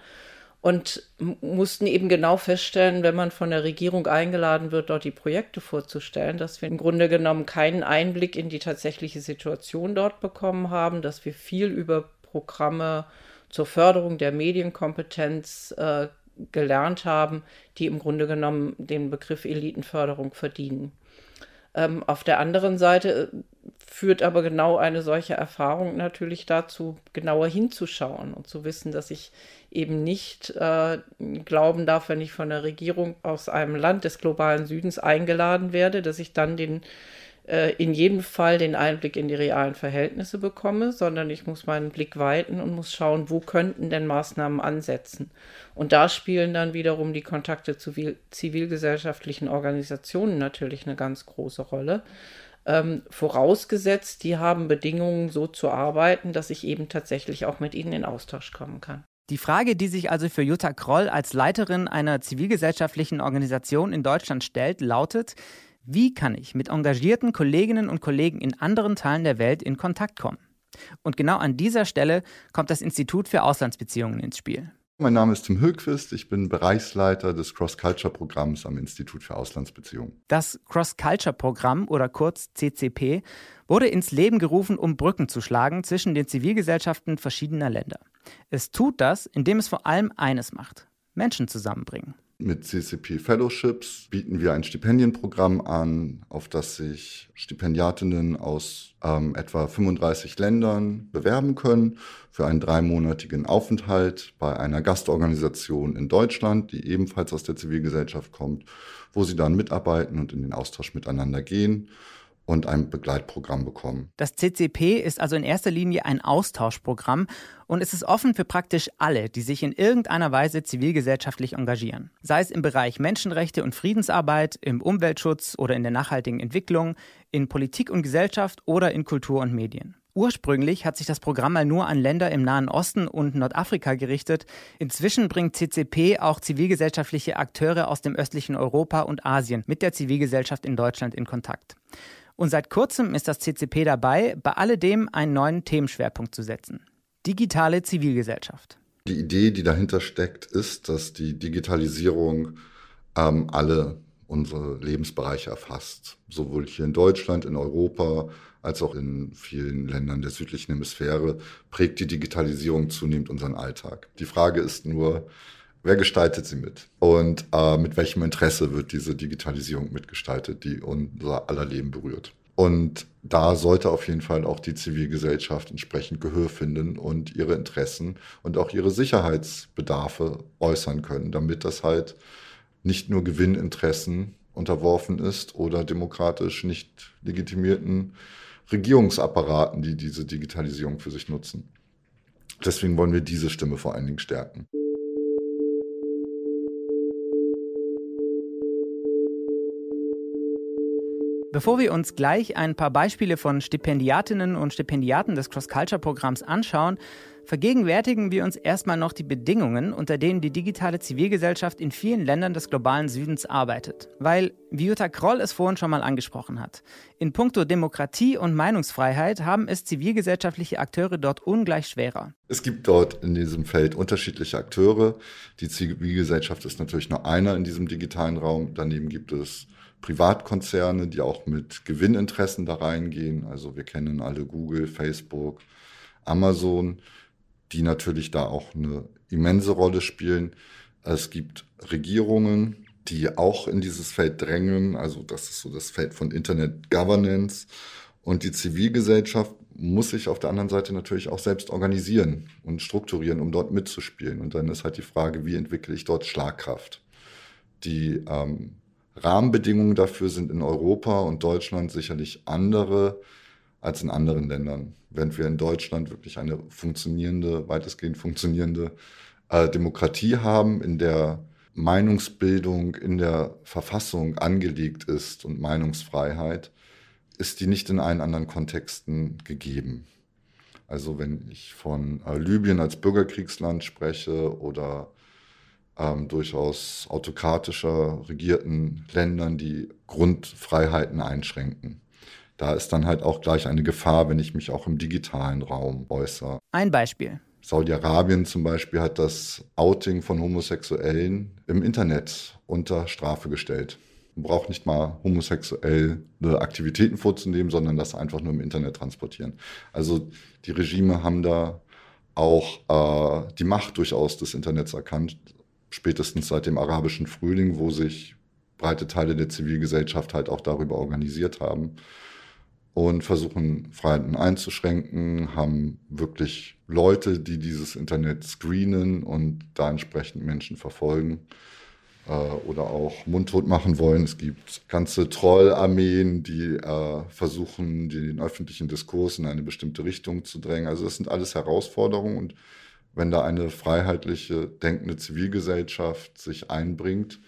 und 0.62 1.02
mussten 1.40 1.86
eben 1.86 2.08
genau 2.08 2.36
feststellen, 2.36 3.02
wenn 3.02 3.14
man 3.14 3.30
von 3.30 3.50
der 3.50 3.64
Regierung 3.64 4.06
eingeladen 4.06 4.72
wird, 4.72 4.90
dort 4.90 5.04
die 5.04 5.10
Projekte 5.10 5.60
vorzustellen, 5.60 6.36
dass 6.36 6.60
wir 6.60 6.68
im 6.68 6.76
Grunde 6.76 7.08
genommen 7.08 7.46
keinen 7.46 7.82
Einblick 7.82 8.36
in 8.36 8.50
die 8.50 8.58
tatsächliche 8.58 9.22
Situation 9.22 9.94
dort 9.94 10.20
bekommen 10.20 10.70
haben, 10.70 11.00
dass 11.00 11.24
wir 11.24 11.32
viel 11.32 11.68
über 11.68 12.10
Programme 12.22 13.06
zur 13.50 13.66
Förderung 13.66 14.16
der 14.18 14.32
Medienkompetenz 14.32 15.74
äh, 15.76 16.08
gelernt 16.52 17.04
haben, 17.04 17.42
die 17.76 17.86
im 17.86 17.98
Grunde 17.98 18.26
genommen 18.26 18.74
den 18.78 19.10
Begriff 19.10 19.44
Elitenförderung 19.44 20.32
verdienen. 20.32 20.92
Ähm, 21.74 22.02
auf 22.04 22.24
der 22.24 22.40
anderen 22.40 22.78
Seite 22.78 23.30
äh, 23.32 23.36
führt 23.86 24.22
aber 24.22 24.42
genau 24.42 24.76
eine 24.76 25.02
solche 25.02 25.34
Erfahrung 25.34 25.96
natürlich 25.96 26.46
dazu, 26.46 26.96
genauer 27.12 27.48
hinzuschauen 27.48 28.34
und 28.34 28.46
zu 28.46 28.64
wissen, 28.64 28.92
dass 28.92 29.10
ich 29.10 29.30
eben 29.70 30.02
nicht 30.02 30.50
äh, 30.56 30.98
glauben 31.44 31.86
darf, 31.86 32.08
wenn 32.08 32.20
ich 32.20 32.32
von 32.32 32.48
der 32.48 32.62
Regierung 32.62 33.14
aus 33.22 33.48
einem 33.48 33.76
Land 33.76 34.04
des 34.04 34.18
globalen 34.18 34.66
Südens 34.66 34.98
eingeladen 34.98 35.72
werde, 35.72 36.02
dass 36.02 36.18
ich 36.18 36.32
dann 36.32 36.56
den 36.56 36.82
äh, 37.50 37.72
in 37.72 37.92
jedem 37.92 38.20
Fall 38.20 38.58
den 38.58 38.76
Einblick 38.76 39.16
in 39.16 39.26
die 39.26 39.34
realen 39.34 39.74
Verhältnisse 39.74 40.38
bekomme, 40.38 40.92
sondern 40.92 41.30
ich 41.30 41.46
muss 41.46 41.66
meinen 41.66 41.90
Blick 41.90 42.16
weiten 42.16 42.60
und 42.60 42.74
muss 42.74 42.92
schauen, 42.92 43.28
wo 43.28 43.40
könnten 43.40 43.90
denn 43.90 44.06
Maßnahmen 44.06 44.60
ansetzen. 44.60 45.32
Und 45.74 45.92
da 45.92 46.08
spielen 46.08 46.54
dann 46.54 46.74
wiederum 46.74 47.12
die 47.12 47.22
Kontakte 47.22 47.76
zu 47.76 47.92
zivilgesellschaftlichen 48.30 49.48
Organisationen 49.48 50.38
natürlich 50.38 50.86
eine 50.86 50.94
ganz 50.94 51.26
große 51.26 51.62
Rolle. 51.62 52.02
Ähm, 52.66 53.02
vorausgesetzt, 53.10 54.22
die 54.22 54.36
haben 54.36 54.68
Bedingungen, 54.68 55.30
so 55.30 55.48
zu 55.48 55.70
arbeiten, 55.70 56.32
dass 56.32 56.50
ich 56.50 56.64
eben 56.64 56.88
tatsächlich 56.88 57.46
auch 57.46 57.58
mit 57.58 57.74
ihnen 57.74 57.92
in 57.92 58.04
Austausch 58.04 58.52
kommen 58.52 58.80
kann. 58.80 59.02
Die 59.28 59.38
Frage, 59.38 59.74
die 59.74 59.88
sich 59.88 60.10
also 60.10 60.28
für 60.28 60.42
Jutta 60.42 60.72
Kroll 60.72 61.08
als 61.08 61.32
Leiterin 61.32 61.88
einer 61.88 62.20
zivilgesellschaftlichen 62.20 63.20
Organisation 63.20 63.92
in 63.92 64.02
Deutschland 64.02 64.44
stellt, 64.44 64.80
lautet, 64.80 65.34
wie 65.84 66.14
kann 66.14 66.34
ich 66.34 66.54
mit 66.54 66.68
engagierten 66.68 67.32
Kolleginnen 67.32 67.88
und 67.88 68.00
Kollegen 68.00 68.40
in 68.40 68.58
anderen 68.60 68.96
Teilen 68.96 69.24
der 69.24 69.38
Welt 69.38 69.62
in 69.62 69.76
Kontakt 69.76 70.18
kommen? 70.18 70.38
Und 71.02 71.16
genau 71.16 71.38
an 71.38 71.56
dieser 71.56 71.84
Stelle 71.84 72.22
kommt 72.52 72.70
das 72.70 72.80
Institut 72.80 73.28
für 73.28 73.42
Auslandsbeziehungen 73.42 74.20
ins 74.20 74.36
Spiel. 74.36 74.70
Mein 75.02 75.14
Name 75.14 75.32
ist 75.32 75.46
Tim 75.46 75.60
Högquist, 75.60 76.12
ich 76.12 76.28
bin 76.28 76.50
Bereichsleiter 76.50 77.32
des 77.32 77.54
Cross-Culture-Programms 77.54 78.66
am 78.66 78.76
Institut 78.76 79.22
für 79.22 79.34
Auslandsbeziehungen. 79.34 80.20
Das 80.28 80.60
Cross-Culture-Programm 80.68 81.88
oder 81.88 82.10
kurz 82.10 82.52
CCP 82.52 83.22
wurde 83.66 83.86
ins 83.88 84.10
Leben 84.10 84.38
gerufen, 84.38 84.76
um 84.76 84.98
Brücken 84.98 85.26
zu 85.28 85.40
schlagen 85.40 85.84
zwischen 85.84 86.14
den 86.14 86.28
Zivilgesellschaften 86.28 87.16
verschiedener 87.16 87.70
Länder. 87.70 88.00
Es 88.50 88.72
tut 88.72 89.00
das, 89.00 89.24
indem 89.24 89.58
es 89.58 89.68
vor 89.68 89.86
allem 89.86 90.12
eines 90.16 90.52
macht, 90.52 90.86
Menschen 91.14 91.48
zusammenbringen. 91.48 92.14
Mit 92.42 92.64
CCP 92.64 93.18
Fellowships 93.18 94.06
bieten 94.08 94.40
wir 94.40 94.54
ein 94.54 94.64
Stipendienprogramm 94.64 95.60
an, 95.60 96.22
auf 96.30 96.48
das 96.48 96.76
sich 96.76 97.28
Stipendiatinnen 97.34 98.36
aus 98.36 98.94
ähm, 99.04 99.34
etwa 99.34 99.66
35 99.66 100.38
Ländern 100.38 101.10
bewerben 101.12 101.54
können 101.54 101.98
für 102.30 102.46
einen 102.46 102.60
dreimonatigen 102.60 103.44
Aufenthalt 103.44 104.32
bei 104.38 104.58
einer 104.58 104.80
Gastorganisation 104.80 105.96
in 105.96 106.08
Deutschland, 106.08 106.72
die 106.72 106.86
ebenfalls 106.86 107.34
aus 107.34 107.42
der 107.42 107.56
Zivilgesellschaft 107.56 108.32
kommt, 108.32 108.64
wo 109.12 109.24
sie 109.24 109.36
dann 109.36 109.54
mitarbeiten 109.54 110.18
und 110.18 110.32
in 110.32 110.40
den 110.40 110.54
Austausch 110.54 110.94
miteinander 110.94 111.42
gehen 111.42 111.90
und 112.50 112.66
ein 112.66 112.90
Begleitprogramm 112.90 113.64
bekommen. 113.64 114.10
Das 114.16 114.34
CCP 114.34 114.98
ist 114.98 115.20
also 115.20 115.36
in 115.36 115.44
erster 115.44 115.70
Linie 115.70 116.04
ein 116.04 116.20
Austauschprogramm 116.20 117.28
und 117.66 117.80
es 117.80 117.92
ist 117.92 118.04
offen 118.04 118.34
für 118.34 118.44
praktisch 118.44 118.90
alle, 118.98 119.28
die 119.28 119.42
sich 119.42 119.62
in 119.62 119.72
irgendeiner 119.72 120.32
Weise 120.32 120.62
zivilgesellschaftlich 120.62 121.54
engagieren. 121.54 122.10
Sei 122.22 122.40
es 122.40 122.50
im 122.50 122.62
Bereich 122.62 122.98
Menschenrechte 122.98 123.62
und 123.62 123.74
Friedensarbeit, 123.74 124.58
im 124.60 124.82
Umweltschutz 124.82 125.54
oder 125.56 125.76
in 125.76 125.82
der 125.82 125.92
nachhaltigen 125.92 126.40
Entwicklung, 126.40 126.96
in 127.30 127.48
Politik 127.48 127.88
und 127.90 128.02
Gesellschaft 128.02 128.60
oder 128.66 128.90
in 128.90 129.04
Kultur 129.04 129.40
und 129.40 129.54
Medien. 129.54 129.94
Ursprünglich 130.14 130.84
hat 130.84 130.96
sich 130.96 131.06
das 131.06 131.20
Programm 131.20 131.52
mal 131.52 131.64
nur 131.64 131.86
an 131.86 131.98
Länder 131.98 132.32
im 132.32 132.42
Nahen 132.42 132.68
Osten 132.68 133.06
und 133.06 133.36
Nordafrika 133.36 133.94
gerichtet. 133.94 134.44
Inzwischen 134.80 135.28
bringt 135.28 135.54
CCP 135.54 136.18
auch 136.18 136.40
zivilgesellschaftliche 136.40 137.36
Akteure 137.36 137.86
aus 137.86 138.02
dem 138.02 138.16
östlichen 138.16 138.56
Europa 138.56 139.02
und 139.02 139.24
Asien 139.24 139.62
mit 139.66 139.82
der 139.82 139.92
Zivilgesellschaft 139.92 140.66
in 140.66 140.74
Deutschland 140.74 141.14
in 141.14 141.26
Kontakt. 141.26 141.76
Und 142.40 142.48
seit 142.48 142.70
kurzem 142.70 143.14
ist 143.14 143.28
das 143.28 143.38
CCP 143.38 143.84
dabei, 143.84 144.34
bei 144.42 144.52
alledem 144.52 145.10
einen 145.12 145.34
neuen 145.34 145.66
Themenschwerpunkt 145.66 146.34
zu 146.34 146.42
setzen. 146.42 146.80
Digitale 147.26 147.82
Zivilgesellschaft. 147.82 148.78
Die 149.06 149.18
Idee, 149.18 149.50
die 149.50 149.62
dahinter 149.62 150.00
steckt, 150.00 150.46
ist, 150.46 150.88
dass 150.88 151.12
die 151.12 151.38
Digitalisierung 151.38 152.56
ähm, 153.14 153.50
alle 153.50 153.98
unsere 154.26 154.78
Lebensbereiche 154.78 155.50
erfasst. 155.50 156.16
Sowohl 156.30 156.66
hier 156.66 156.86
in 156.86 156.94
Deutschland, 156.94 157.44
in 157.44 157.56
Europa, 157.56 158.30
als 158.62 158.80
auch 158.80 158.94
in 158.94 159.32
vielen 159.34 159.86
Ländern 159.86 160.22
der 160.22 160.30
südlichen 160.30 160.72
Hemisphäre 160.72 161.36
prägt 161.70 162.00
die 162.00 162.06
Digitalisierung 162.06 162.88
zunehmend 162.88 163.28
unseren 163.28 163.54
Alltag. 163.54 164.08
Die 164.18 164.24
Frage 164.24 164.62
ist 164.62 164.86
nur, 164.86 165.28
Wer 165.82 165.96
gestaltet 165.96 166.46
sie 166.46 166.56
mit? 166.56 166.88
Und 166.98 167.46
äh, 167.52 167.78
mit 167.78 167.96
welchem 167.96 168.22
Interesse 168.22 168.72
wird 168.72 168.92
diese 168.92 169.14
Digitalisierung 169.14 169.92
mitgestaltet, 169.92 170.64
die 170.64 170.80
unser 170.80 171.48
aller 171.48 171.64
Leben 171.64 171.90
berührt? 171.90 172.32
Und 172.54 173.06
da 173.22 173.56
sollte 173.56 173.88
auf 173.88 174.06
jeden 174.06 174.20
Fall 174.20 174.44
auch 174.44 174.60
die 174.60 174.74
Zivilgesellschaft 174.74 175.70
entsprechend 175.70 176.20
Gehör 176.20 176.50
finden 176.50 176.98
und 176.98 177.34
ihre 177.34 177.54
Interessen 177.54 178.16
und 178.42 178.58
auch 178.58 178.74
ihre 178.74 178.90
Sicherheitsbedarfe 178.90 180.44
äußern 180.58 181.00
können, 181.00 181.32
damit 181.32 181.64
das 181.64 181.82
halt 181.82 182.16
nicht 182.82 183.08
nur 183.08 183.24
Gewinninteressen 183.24 184.34
unterworfen 184.52 185.18
ist 185.18 185.54
oder 185.54 185.84
demokratisch 185.84 186.64
nicht 186.64 187.12
legitimierten 187.22 188.12
Regierungsapparaten, 188.70 189.80
die 189.80 189.96
diese 189.96 190.26
Digitalisierung 190.26 190.98
für 190.98 191.10
sich 191.10 191.30
nutzen. 191.30 191.70
Deswegen 192.62 192.98
wollen 192.98 193.14
wir 193.14 193.22
diese 193.22 193.48
Stimme 193.48 193.78
vor 193.78 193.94
allen 193.94 194.06
Dingen 194.06 194.18
stärken. 194.18 194.66
Bevor 201.52 201.80
wir 201.80 201.92
uns 201.92 202.14
gleich 202.14 202.56
ein 202.56 202.76
paar 202.76 202.92
Beispiele 202.92 203.36
von 203.36 203.60
Stipendiatinnen 203.60 204.54
und 204.54 204.72
Stipendiaten 204.72 205.34
des 205.34 205.50
Cross-Culture-Programms 205.50 206.44
anschauen, 206.44 206.96
vergegenwärtigen 207.44 208.30
wir 208.30 208.44
uns 208.44 208.54
erstmal 208.54 208.96
noch 208.96 209.12
die 209.12 209.24
Bedingungen, 209.24 209.92
unter 209.92 210.16
denen 210.16 210.40
die 210.40 210.52
digitale 210.52 211.00
Zivilgesellschaft 211.00 211.80
in 211.80 211.90
vielen 211.90 212.24
Ländern 212.24 212.54
des 212.54 212.70
globalen 212.70 213.08
Südens 213.08 213.46
arbeitet. 213.46 214.08
Weil, 214.20 214.52
wie 214.70 214.86
Jutta 214.86 215.08
Kroll 215.08 215.40
es 215.40 215.52
vorhin 215.52 215.76
schon 215.76 215.90
mal 215.90 216.02
angesprochen 216.02 216.60
hat, 216.60 216.84
in 217.18 217.32
puncto 217.32 217.64
Demokratie 217.64 218.36
und 218.36 218.54
Meinungsfreiheit 218.54 219.44
haben 219.44 219.66
es 219.66 219.84
zivilgesellschaftliche 219.84 220.78
Akteure 220.78 221.18
dort 221.18 221.40
ungleich 221.40 221.88
schwerer. 221.88 222.32
Es 222.46 222.62
gibt 222.62 222.86
dort 222.86 223.24
in 223.24 223.34
diesem 223.34 223.64
Feld 223.64 223.96
unterschiedliche 223.96 224.56
Akteure. 224.56 225.16
Die 225.58 225.68
Zivilgesellschaft 225.68 226.64
ist 226.64 226.78
natürlich 226.78 227.10
nur 227.10 227.26
einer 227.26 227.56
in 227.56 227.64
diesem 227.64 227.88
digitalen 227.88 228.36
Raum. 228.36 228.74
Daneben 228.74 229.08
gibt 229.08 229.32
es 229.32 229.66
Privatkonzerne, 230.00 231.08
die 231.08 231.20
auch 231.20 231.46
mit 231.46 231.84
Gewinninteressen 231.84 232.66
da 232.66 232.74
reingehen. 232.74 233.44
Also 233.46 233.76
wir 233.76 233.84
kennen 233.84 234.20
alle 234.20 234.44
Google, 234.44 234.86
Facebook, 234.86 235.60
Amazon, 236.24 237.00
die 237.72 237.82
natürlich 237.82 238.30
da 238.30 238.44
auch 238.44 238.74
eine 238.74 239.04
immense 239.28 239.72
Rolle 239.72 240.00
spielen. 240.00 240.56
Es 241.02 241.30
gibt 241.30 241.64
Regierungen, 241.90 242.86
die 243.08 243.36
auch 243.36 243.68
in 243.68 243.80
dieses 243.80 244.12
Feld 244.12 244.40
drängen. 244.40 244.96
Also 244.96 245.22
das 245.22 245.50
ist 245.50 245.60
so 245.60 245.72
das 245.72 245.90
Feld 245.90 246.14
von 246.14 246.30
Internet 246.30 246.90
Governance. 246.90 247.66
Und 248.22 248.42
die 248.42 248.52
Zivilgesellschaft 248.52 249.54
muss 249.74 250.10
sich 250.10 250.28
auf 250.28 250.38
der 250.38 250.50
anderen 250.50 250.68
Seite 250.68 250.92
natürlich 250.92 251.28
auch 251.28 251.38
selbst 251.38 251.70
organisieren 251.70 252.48
und 252.62 252.82
strukturieren, 252.82 253.40
um 253.40 253.50
dort 253.50 253.72
mitzuspielen. 253.72 254.40
Und 254.40 254.54
dann 254.54 254.68
ist 254.68 254.84
halt 254.84 254.98
die 254.98 255.02
Frage, 255.02 255.46
wie 255.46 255.54
entwickle 255.54 255.94
ich 255.94 256.04
dort 256.04 256.26
Schlagkraft? 256.26 257.00
Die 257.84 258.22
ähm, 258.28 258.74
Rahmenbedingungen 259.24 259.94
dafür 259.94 260.28
sind 260.28 260.50
in 260.50 260.62
Europa 260.62 261.20
und 261.20 261.42
Deutschland 261.42 261.90
sicherlich 261.90 262.42
andere 262.46 263.20
als 263.80 264.02
in 264.02 264.10
anderen 264.10 264.48
Ländern. 264.48 264.94
Während 265.10 265.38
wir 265.38 265.46
in 265.46 265.56
Deutschland 265.56 266.10
wirklich 266.10 266.38
eine 266.38 266.58
funktionierende, 266.68 267.68
weitestgehend 267.68 268.16
funktionierende 268.16 268.92
äh, 269.48 269.68
Demokratie 269.68 270.36
haben, 270.36 270.82
in 270.82 270.98
der 270.98 271.40
Meinungsbildung 271.74 272.94
in 272.96 273.18
der 273.18 273.54
Verfassung 273.62 274.38
angelegt 274.38 275.04
ist 275.04 275.44
und 275.44 275.60
Meinungsfreiheit, 275.60 276.70
ist 277.38 277.60
die 277.60 277.66
nicht 277.66 277.88
in 277.90 278.00
allen 278.00 278.20
anderen 278.20 278.46
Kontexten 278.46 279.38
gegeben. 279.44 280.06
Also 280.86 281.18
wenn 281.18 281.48
ich 281.50 281.72
von 281.72 282.20
äh, 282.26 282.36
Libyen 282.36 282.80
als 282.80 282.96
Bürgerkriegsland 282.96 283.84
spreche 283.84 284.60
oder 284.60 285.08
ähm, 285.98 286.28
durchaus 286.28 287.06
autokratischer 287.08 288.28
regierten 288.28 289.06
Ländern, 289.12 289.58
die 289.58 289.88
Grundfreiheiten 290.06 291.20
einschränken. 291.20 292.00
Da 292.56 292.74
ist 292.74 292.88
dann 292.92 293.06
halt 293.06 293.22
auch 293.22 293.40
gleich 293.40 293.66
eine 293.66 293.82
Gefahr, 293.82 294.28
wenn 294.28 294.38
ich 294.38 294.54
mich 294.54 294.70
auch 294.70 294.86
im 294.86 294.98
digitalen 294.98 295.62
Raum 295.62 296.06
äußere. 296.10 296.58
Ein 296.72 296.90
Beispiel. 296.90 297.40
Saudi-Arabien 297.62 298.46
zum 298.46 298.64
Beispiel 298.64 299.00
hat 299.00 299.18
das 299.18 299.64
Outing 299.76 300.22
von 300.22 300.40
Homosexuellen 300.40 301.52
im 301.66 301.82
Internet 301.82 302.58
unter 302.66 303.06
Strafe 303.08 303.48
gestellt. 303.48 303.98
Man 304.34 304.44
braucht 304.44 304.68
nicht 304.68 304.86
mal 304.86 305.18
homosexuelle 305.24 306.20
Aktivitäten 306.42 307.16
vorzunehmen, 307.16 307.70
sondern 307.70 307.96
das 307.96 308.14
einfach 308.14 308.40
nur 308.40 308.52
im 308.52 308.60
Internet 308.60 308.96
transportieren. 308.96 309.54
Also 309.92 310.28
die 310.64 310.70
Regime 310.70 311.22
haben 311.22 311.42
da 311.42 311.80
auch 312.34 312.80
äh, 312.88 313.52
die 313.58 313.64
Macht 313.64 313.98
durchaus 313.98 314.36
des 314.38 314.54
Internets 314.54 314.94
erkannt, 314.94 315.36
spätestens 315.90 316.48
seit 316.48 316.66
dem 316.66 316.78
arabischen 316.78 317.26
Frühling, 317.26 317.78
wo 317.78 317.90
sich 317.90 318.36
breite 318.78 319.06
Teile 319.06 319.36
der 319.36 319.48
Zivilgesellschaft 319.48 320.32
halt 320.32 320.48
auch 320.48 320.60
darüber 320.60 320.96
organisiert 320.96 321.60
haben 321.60 321.96
und 322.94 323.22
versuchen 323.22 323.92
Freiheiten 323.92 324.36
einzuschränken, 324.36 325.54
haben 325.54 326.00
wirklich 326.08 326.76
Leute, 326.86 327.38
die 327.38 327.58
dieses 327.58 327.94
Internet 327.94 328.44
screenen 328.44 329.22
und 329.22 329.60
da 329.74 329.90
entsprechend 329.90 330.44
Menschen 330.44 330.76
verfolgen 330.76 331.40
äh, 332.26 332.32
oder 332.32 332.82
auch 332.82 333.26
mundtot 333.26 333.66
machen 333.66 333.98
wollen. 333.98 334.24
Es 334.24 334.38
gibt 334.38 334.88
ganze 334.88 335.28
Trollarmeen, 335.28 336.42
die 336.42 336.76
äh, 336.76 337.22
versuchen, 337.28 338.08
den 338.08 338.40
öffentlichen 338.40 338.88
Diskurs 338.88 339.38
in 339.38 339.46
eine 339.46 339.62
bestimmte 339.62 340.04
Richtung 340.04 340.44
zu 340.44 340.58
drängen. 340.58 340.88
Also 340.88 341.04
das 341.04 341.16
sind 341.16 341.28
alles 341.28 341.54
Herausforderungen 341.54 342.38
und 342.38 342.54
wenn 343.14 343.30
da 343.30 343.42
eine 343.42 343.70
freiheitliche, 343.70 344.66
denkende 344.68 345.16
Zivilgesellschaft 345.16 346.38
sich 346.38 346.70
einbringt, 346.70 347.40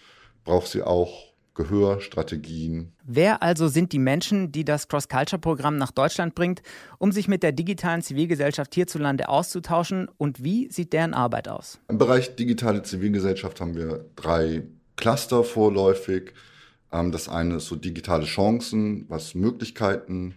braucht 0.44 0.68
sie 0.68 0.82
auch 0.82 1.32
Gehör, 1.54 2.00
Strategien. 2.00 2.92
Wer 3.04 3.42
also 3.42 3.68
sind 3.68 3.92
die 3.92 3.98
Menschen, 3.98 4.52
die 4.52 4.64
das 4.64 4.88
Cross-Culture-Programm 4.88 5.76
nach 5.76 5.90
Deutschland 5.90 6.34
bringt, 6.34 6.62
um 6.98 7.12
sich 7.12 7.28
mit 7.28 7.42
der 7.42 7.52
digitalen 7.52 8.00
Zivilgesellschaft 8.00 8.74
hierzulande 8.74 9.28
auszutauschen 9.28 10.08
und 10.16 10.42
wie 10.42 10.72
sieht 10.72 10.94
deren 10.94 11.12
Arbeit 11.12 11.48
aus? 11.48 11.78
Im 11.88 11.98
Bereich 11.98 12.36
digitale 12.36 12.82
Zivilgesellschaft 12.82 13.60
haben 13.60 13.74
wir 13.74 14.06
drei 14.16 14.62
Cluster 14.96 15.44
vorläufig. 15.44 16.32
Ähm, 16.90 17.12
das 17.12 17.28
eine 17.28 17.56
ist 17.56 17.66
so 17.66 17.76
digitale 17.76 18.24
Chancen, 18.24 19.04
was 19.08 19.34
Möglichkeiten 19.34 20.36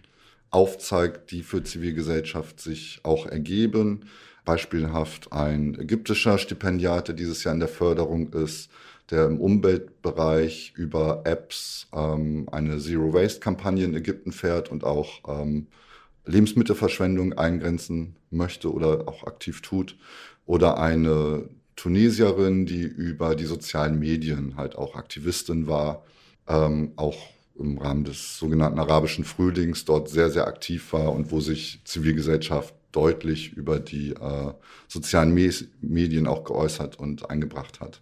aufzeigt, 0.50 1.30
die 1.30 1.42
für 1.42 1.62
Zivilgesellschaft 1.62 2.60
sich 2.60 3.00
auch 3.04 3.26
ergeben. 3.26 4.04
Beispielhaft 4.46 5.32
ein 5.32 5.78
ägyptischer 5.78 6.38
Stipendiat, 6.38 7.08
der 7.08 7.14
dieses 7.14 7.44
Jahr 7.44 7.52
in 7.52 7.60
der 7.60 7.68
Förderung 7.68 8.32
ist, 8.32 8.70
der 9.10 9.26
im 9.26 9.38
Umweltbereich 9.38 10.72
über 10.76 11.22
Apps 11.24 11.88
ähm, 11.92 12.48
eine 12.50 12.78
Zero-Waste-Kampagne 12.78 13.84
in 13.84 13.94
Ägypten 13.94 14.32
fährt 14.32 14.70
und 14.70 14.84
auch 14.84 15.20
ähm, 15.28 15.66
Lebensmittelverschwendung 16.24 17.34
eingrenzen 17.34 18.16
möchte 18.30 18.72
oder 18.72 19.06
auch 19.06 19.24
aktiv 19.24 19.60
tut. 19.60 19.96
Oder 20.46 20.78
eine 20.78 21.48
Tunesierin, 21.76 22.66
die 22.66 22.82
über 22.82 23.34
die 23.34 23.44
sozialen 23.44 23.98
Medien 23.98 24.56
halt 24.56 24.76
auch 24.76 24.94
Aktivistin 24.94 25.66
war, 25.66 26.04
ähm, 26.48 26.92
auch 26.96 27.18
im 27.58 27.78
Rahmen 27.78 28.04
des 28.04 28.38
sogenannten 28.38 28.78
arabischen 28.78 29.24
Frühlings 29.24 29.84
dort 29.84 30.08
sehr, 30.08 30.30
sehr 30.30 30.46
aktiv 30.46 30.92
war 30.92 31.12
und 31.12 31.30
wo 31.30 31.40
sich 31.40 31.80
Zivilgesellschaft 31.84 32.74
deutlich 32.96 33.52
über 33.52 33.78
die 33.78 34.10
äh, 34.10 34.52
sozialen 34.88 35.34
Me 35.34 35.50
Medien 35.80 36.26
auch 36.26 36.44
geäußert 36.44 36.98
und 36.98 37.30
eingebracht 37.30 37.80
hat. 37.80 38.00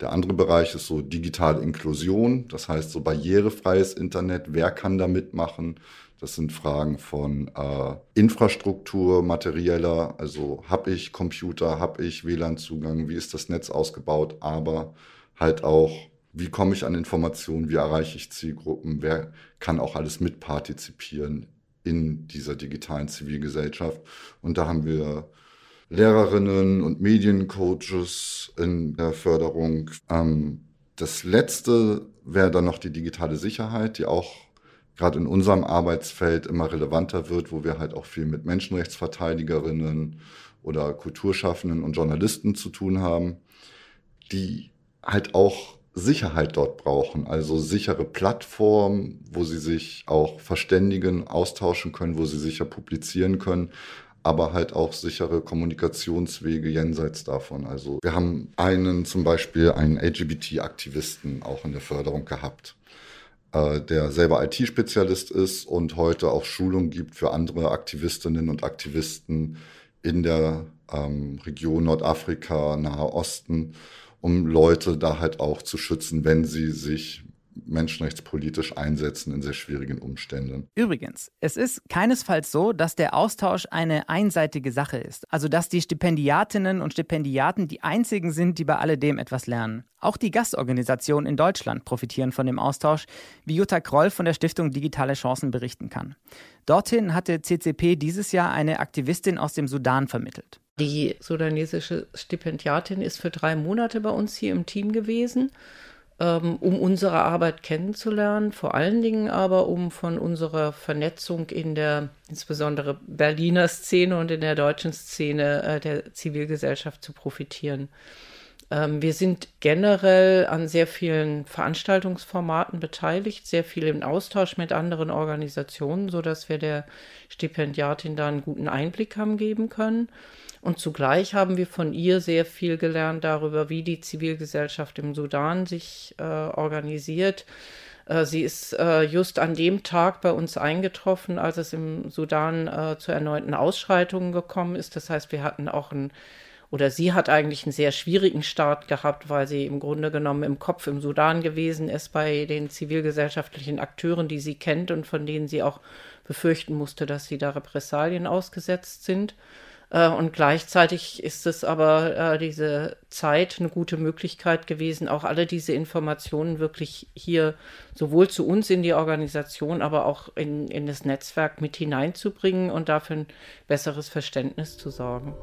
Der 0.00 0.12
andere 0.12 0.32
Bereich 0.32 0.74
ist 0.74 0.86
so 0.86 1.00
digitale 1.00 1.60
Inklusion, 1.60 2.48
das 2.48 2.68
heißt 2.68 2.90
so 2.90 3.00
barrierefreies 3.00 3.94
Internet. 3.94 4.46
Wer 4.48 4.70
kann 4.70 4.98
da 4.98 5.06
mitmachen? 5.06 5.78
Das 6.18 6.36
sind 6.36 6.52
Fragen 6.52 6.98
von 6.98 7.48
äh, 7.54 7.96
Infrastruktur, 8.14 9.22
materieller, 9.22 10.14
also 10.18 10.62
habe 10.68 10.92
ich 10.92 11.12
Computer, 11.12 11.80
habe 11.80 12.04
ich 12.04 12.24
WLAN-Zugang, 12.24 13.08
wie 13.08 13.16
ist 13.16 13.34
das 13.34 13.48
Netz 13.48 13.70
ausgebaut, 13.70 14.36
aber 14.40 14.94
halt 15.38 15.64
auch, 15.64 15.92
wie 16.32 16.48
komme 16.48 16.74
ich 16.74 16.84
an 16.84 16.94
Informationen, 16.94 17.68
wie 17.68 17.74
erreiche 17.74 18.16
ich 18.16 18.30
Zielgruppen, 18.30 19.02
wer 19.02 19.32
kann 19.58 19.80
auch 19.80 19.96
alles 19.96 20.20
mitpartizipieren 20.20 21.48
in 21.84 22.26
dieser 22.26 22.54
digitalen 22.56 23.08
Zivilgesellschaft. 23.08 24.00
Und 24.40 24.58
da 24.58 24.66
haben 24.66 24.84
wir 24.84 25.28
Lehrerinnen 25.88 26.82
und 26.82 27.00
Mediencoaches 27.00 28.52
in 28.58 28.96
der 28.96 29.12
Förderung. 29.12 29.90
Ähm, 30.08 30.62
das 30.96 31.24
letzte 31.24 32.06
wäre 32.24 32.50
dann 32.50 32.64
noch 32.64 32.78
die 32.78 32.92
digitale 32.92 33.36
Sicherheit, 33.36 33.98
die 33.98 34.06
auch 34.06 34.32
gerade 34.96 35.18
in 35.18 35.26
unserem 35.26 35.64
Arbeitsfeld 35.64 36.46
immer 36.46 36.72
relevanter 36.72 37.28
wird, 37.28 37.52
wo 37.52 37.64
wir 37.64 37.78
halt 37.78 37.94
auch 37.94 38.06
viel 38.06 38.26
mit 38.26 38.44
Menschenrechtsverteidigerinnen 38.44 40.20
oder 40.62 40.92
Kulturschaffenden 40.94 41.82
und 41.82 41.94
Journalisten 41.94 42.54
zu 42.54 42.70
tun 42.70 43.00
haben, 43.00 43.36
die 44.30 44.70
halt 45.02 45.34
auch 45.34 45.78
Sicherheit 45.94 46.56
dort 46.56 46.78
brauchen, 46.78 47.26
also 47.26 47.58
sichere 47.58 48.04
Plattformen, 48.04 49.20
wo 49.30 49.44
sie 49.44 49.58
sich 49.58 50.04
auch 50.06 50.40
verständigen, 50.40 51.28
austauschen 51.28 51.92
können, 51.92 52.16
wo 52.16 52.24
sie 52.24 52.38
sicher 52.38 52.64
publizieren 52.64 53.38
können, 53.38 53.70
aber 54.22 54.52
halt 54.52 54.72
auch 54.72 54.92
sichere 54.92 55.42
Kommunikationswege 55.42 56.68
jenseits 56.68 57.24
davon. 57.24 57.66
Also 57.66 57.98
wir 58.02 58.14
haben 58.14 58.52
einen 58.56 59.04
zum 59.04 59.24
Beispiel 59.24 59.72
einen 59.72 59.98
LGBT-Aktivisten 59.98 61.42
auch 61.42 61.64
in 61.64 61.72
der 61.72 61.80
Förderung 61.80 62.24
gehabt, 62.24 62.76
äh, 63.52 63.80
der 63.80 64.12
selber 64.12 64.42
IT-Spezialist 64.44 65.30
ist 65.30 65.66
und 65.66 65.96
heute 65.96 66.30
auch 66.30 66.44
Schulung 66.44 66.88
gibt 66.88 67.16
für 67.16 67.32
andere 67.32 67.70
Aktivistinnen 67.70 68.48
und 68.48 68.64
Aktivisten 68.64 69.58
in 70.02 70.22
der 70.22 70.64
ähm, 70.90 71.38
Region 71.44 71.84
Nordafrika, 71.84 72.76
Nahe 72.76 73.12
Osten, 73.12 73.74
um 74.22 74.46
Leute 74.46 74.96
da 74.96 75.18
halt 75.18 75.40
auch 75.40 75.60
zu 75.60 75.76
schützen, 75.76 76.24
wenn 76.24 76.44
sie 76.44 76.70
sich 76.70 77.24
menschenrechtspolitisch 77.66 78.76
einsetzen 78.78 79.34
in 79.34 79.42
sehr 79.42 79.52
schwierigen 79.52 79.98
Umständen. 79.98 80.68
Übrigens, 80.74 81.30
es 81.40 81.58
ist 81.58 81.82
keinesfalls 81.90 82.50
so, 82.50 82.72
dass 82.72 82.96
der 82.96 83.14
Austausch 83.14 83.66
eine 83.70 84.08
einseitige 84.08 84.72
Sache 84.72 84.96
ist. 84.96 85.30
Also 85.30 85.48
dass 85.48 85.68
die 85.68 85.82
Stipendiatinnen 85.82 86.80
und 86.80 86.92
Stipendiaten 86.92 87.68
die 87.68 87.82
einzigen 87.82 88.32
sind, 88.32 88.58
die 88.58 88.64
bei 88.64 88.76
alledem 88.76 89.18
etwas 89.18 89.46
lernen. 89.46 89.84
Auch 89.98 90.16
die 90.16 90.30
Gastorganisationen 90.30 91.28
in 91.28 91.36
Deutschland 91.36 91.84
profitieren 91.84 92.32
von 92.32 92.46
dem 92.46 92.58
Austausch, 92.58 93.04
wie 93.44 93.56
Jutta 93.56 93.80
Kroll 93.80 94.10
von 94.10 94.24
der 94.24 94.34
Stiftung 94.34 94.70
Digitale 94.70 95.12
Chancen 95.12 95.50
berichten 95.50 95.90
kann. 95.90 96.14
Dorthin 96.64 97.12
hatte 97.12 97.42
CCP 97.42 97.96
dieses 97.96 98.32
Jahr 98.32 98.50
eine 98.50 98.80
Aktivistin 98.80 99.36
aus 99.36 99.52
dem 99.52 99.68
Sudan 99.68 100.08
vermittelt. 100.08 100.61
Die 100.82 101.16
sudanesische 101.20 102.08
Stipendiatin 102.12 103.02
ist 103.02 103.20
für 103.20 103.30
drei 103.30 103.54
Monate 103.54 104.00
bei 104.00 104.10
uns 104.10 104.36
hier 104.36 104.50
im 104.50 104.66
Team 104.66 104.90
gewesen 104.90 105.52
ähm, 106.22 106.56
um 106.56 106.78
unsere 106.78 107.20
Arbeit 107.22 107.62
kennenzulernen, 107.62 108.52
vor 108.52 108.74
allen 108.74 109.02
Dingen 109.02 109.28
aber 109.28 109.66
um 109.66 109.90
von 109.90 110.18
unserer 110.18 110.72
Vernetzung 110.72 111.50
in 111.50 111.74
der 111.74 112.10
insbesondere 112.28 112.98
Berliner 113.06 113.66
Szene 113.66 114.18
und 114.18 114.30
in 114.30 114.40
der 114.40 114.54
deutschen 114.54 114.92
Szene 114.92 115.62
äh, 115.62 115.80
der 115.80 116.12
Zivilgesellschaft 116.12 117.02
zu 117.02 117.12
profitieren. 117.12 117.88
Ähm, 118.70 119.02
wir 119.02 119.14
sind 119.14 119.48
generell 119.60 120.46
an 120.46 120.68
sehr 120.68 120.86
vielen 120.86 121.44
Veranstaltungsformaten 121.44 122.78
beteiligt, 122.78 123.46
sehr 123.46 123.64
viel 123.64 123.88
im 123.88 124.02
Austausch 124.02 124.56
mit 124.56 124.72
anderen 124.72 125.10
Organisationen, 125.10 126.08
sodass 126.08 126.48
wir 126.48 126.58
der 126.58 126.86
Stipendiatin 127.30 128.14
da 128.16 128.28
einen 128.28 128.42
guten 128.42 128.68
Einblick 128.68 129.16
haben 129.16 129.38
geben 129.38 129.68
können. 129.68 130.08
Und 130.62 130.78
zugleich 130.78 131.34
haben 131.34 131.56
wir 131.56 131.66
von 131.66 131.92
ihr 131.92 132.20
sehr 132.20 132.44
viel 132.44 132.78
gelernt 132.78 133.24
darüber, 133.24 133.68
wie 133.68 133.82
die 133.82 134.00
Zivilgesellschaft 134.00 134.98
im 135.00 135.12
Sudan 135.12 135.66
sich 135.66 136.14
äh, 136.18 136.22
organisiert. 136.22 137.44
Äh, 138.06 138.24
sie 138.24 138.42
ist 138.42 138.72
äh, 138.74 139.02
just 139.02 139.40
an 139.40 139.54
dem 139.54 139.82
Tag 139.82 140.20
bei 140.20 140.30
uns 140.30 140.56
eingetroffen, 140.56 141.40
als 141.40 141.56
es 141.56 141.72
im 141.72 142.10
Sudan 142.10 142.68
äh, 142.68 142.96
zu 142.96 143.10
erneuten 143.10 143.54
Ausschreitungen 143.54 144.30
gekommen 144.30 144.76
ist. 144.76 144.94
Das 144.94 145.10
heißt, 145.10 145.32
wir 145.32 145.42
hatten 145.42 145.68
auch 145.68 145.90
ein 145.90 146.12
oder 146.70 146.90
sie 146.90 147.12
hat 147.12 147.28
eigentlich 147.28 147.64
einen 147.64 147.72
sehr 147.72 147.92
schwierigen 147.92 148.42
Start 148.42 148.88
gehabt, 148.88 149.28
weil 149.28 149.46
sie 149.46 149.66
im 149.66 149.78
Grunde 149.78 150.10
genommen 150.10 150.42
im 150.42 150.58
Kopf 150.58 150.86
im 150.86 151.02
Sudan 151.02 151.42
gewesen 151.42 151.90
ist 151.90 152.12
bei 152.12 152.46
den 152.46 152.70
zivilgesellschaftlichen 152.70 153.78
Akteuren, 153.78 154.26
die 154.26 154.40
sie 154.40 154.54
kennt 154.54 154.90
und 154.90 155.06
von 155.06 155.26
denen 155.26 155.48
sie 155.48 155.62
auch 155.62 155.80
befürchten 156.24 156.74
musste, 156.74 157.04
dass 157.04 157.26
sie 157.26 157.36
da 157.36 157.50
Repressalien 157.50 158.26
ausgesetzt 158.26 159.04
sind. 159.04 159.34
Äh, 159.92 160.08
und 160.08 160.32
gleichzeitig 160.32 161.22
ist 161.22 161.46
es 161.46 161.64
aber 161.64 162.16
äh, 162.16 162.38
diese 162.38 162.96
Zeit 163.10 163.56
eine 163.60 163.68
gute 163.68 163.98
Möglichkeit 163.98 164.66
gewesen, 164.66 165.06
auch 165.06 165.22
alle 165.22 165.46
diese 165.46 165.74
Informationen 165.74 166.58
wirklich 166.58 167.08
hier 167.14 167.54
sowohl 167.94 168.28
zu 168.28 168.46
uns 168.46 168.70
in 168.70 168.82
die 168.82 168.94
Organisation, 168.94 169.82
aber 169.82 170.06
auch 170.06 170.34
in, 170.34 170.68
in 170.68 170.86
das 170.86 171.04
Netzwerk 171.04 171.60
mit 171.60 171.76
hineinzubringen 171.76 172.70
und 172.70 172.88
dafür 172.88 173.16
ein 173.16 173.26
besseres 173.68 174.08
Verständnis 174.08 174.78
zu 174.78 174.88
sorgen. 174.88 175.34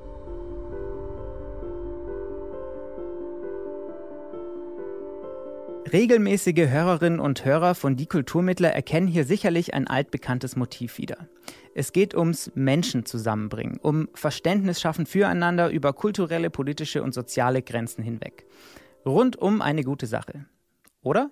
Regelmäßige 5.91 6.69
Hörerinnen 6.69 7.19
und 7.19 7.45
Hörer 7.45 7.73
von 7.73 7.95
Die 7.95 8.05
Kulturmittler 8.05 8.69
erkennen 8.69 9.07
hier 9.07 9.25
sicherlich 9.25 9.73
ein 9.73 9.87
altbekanntes 9.87 10.55
Motiv 10.55 10.99
wieder. 10.99 11.29
Es 11.73 11.93
geht 11.93 12.13
ums 12.13 12.51
Menschen 12.53 13.05
zusammenbringen, 13.05 13.79
um 13.81 14.07
Verständnis 14.13 14.79
schaffen 14.79 15.07
füreinander 15.07 15.71
über 15.71 15.93
kulturelle, 15.93 16.51
politische 16.51 17.01
und 17.01 17.15
soziale 17.15 17.63
Grenzen 17.63 18.03
hinweg. 18.03 18.45
Rund 19.03 19.37
um 19.37 19.63
eine 19.63 19.83
gute 19.83 20.05
Sache. 20.05 20.45
Oder? 21.01 21.31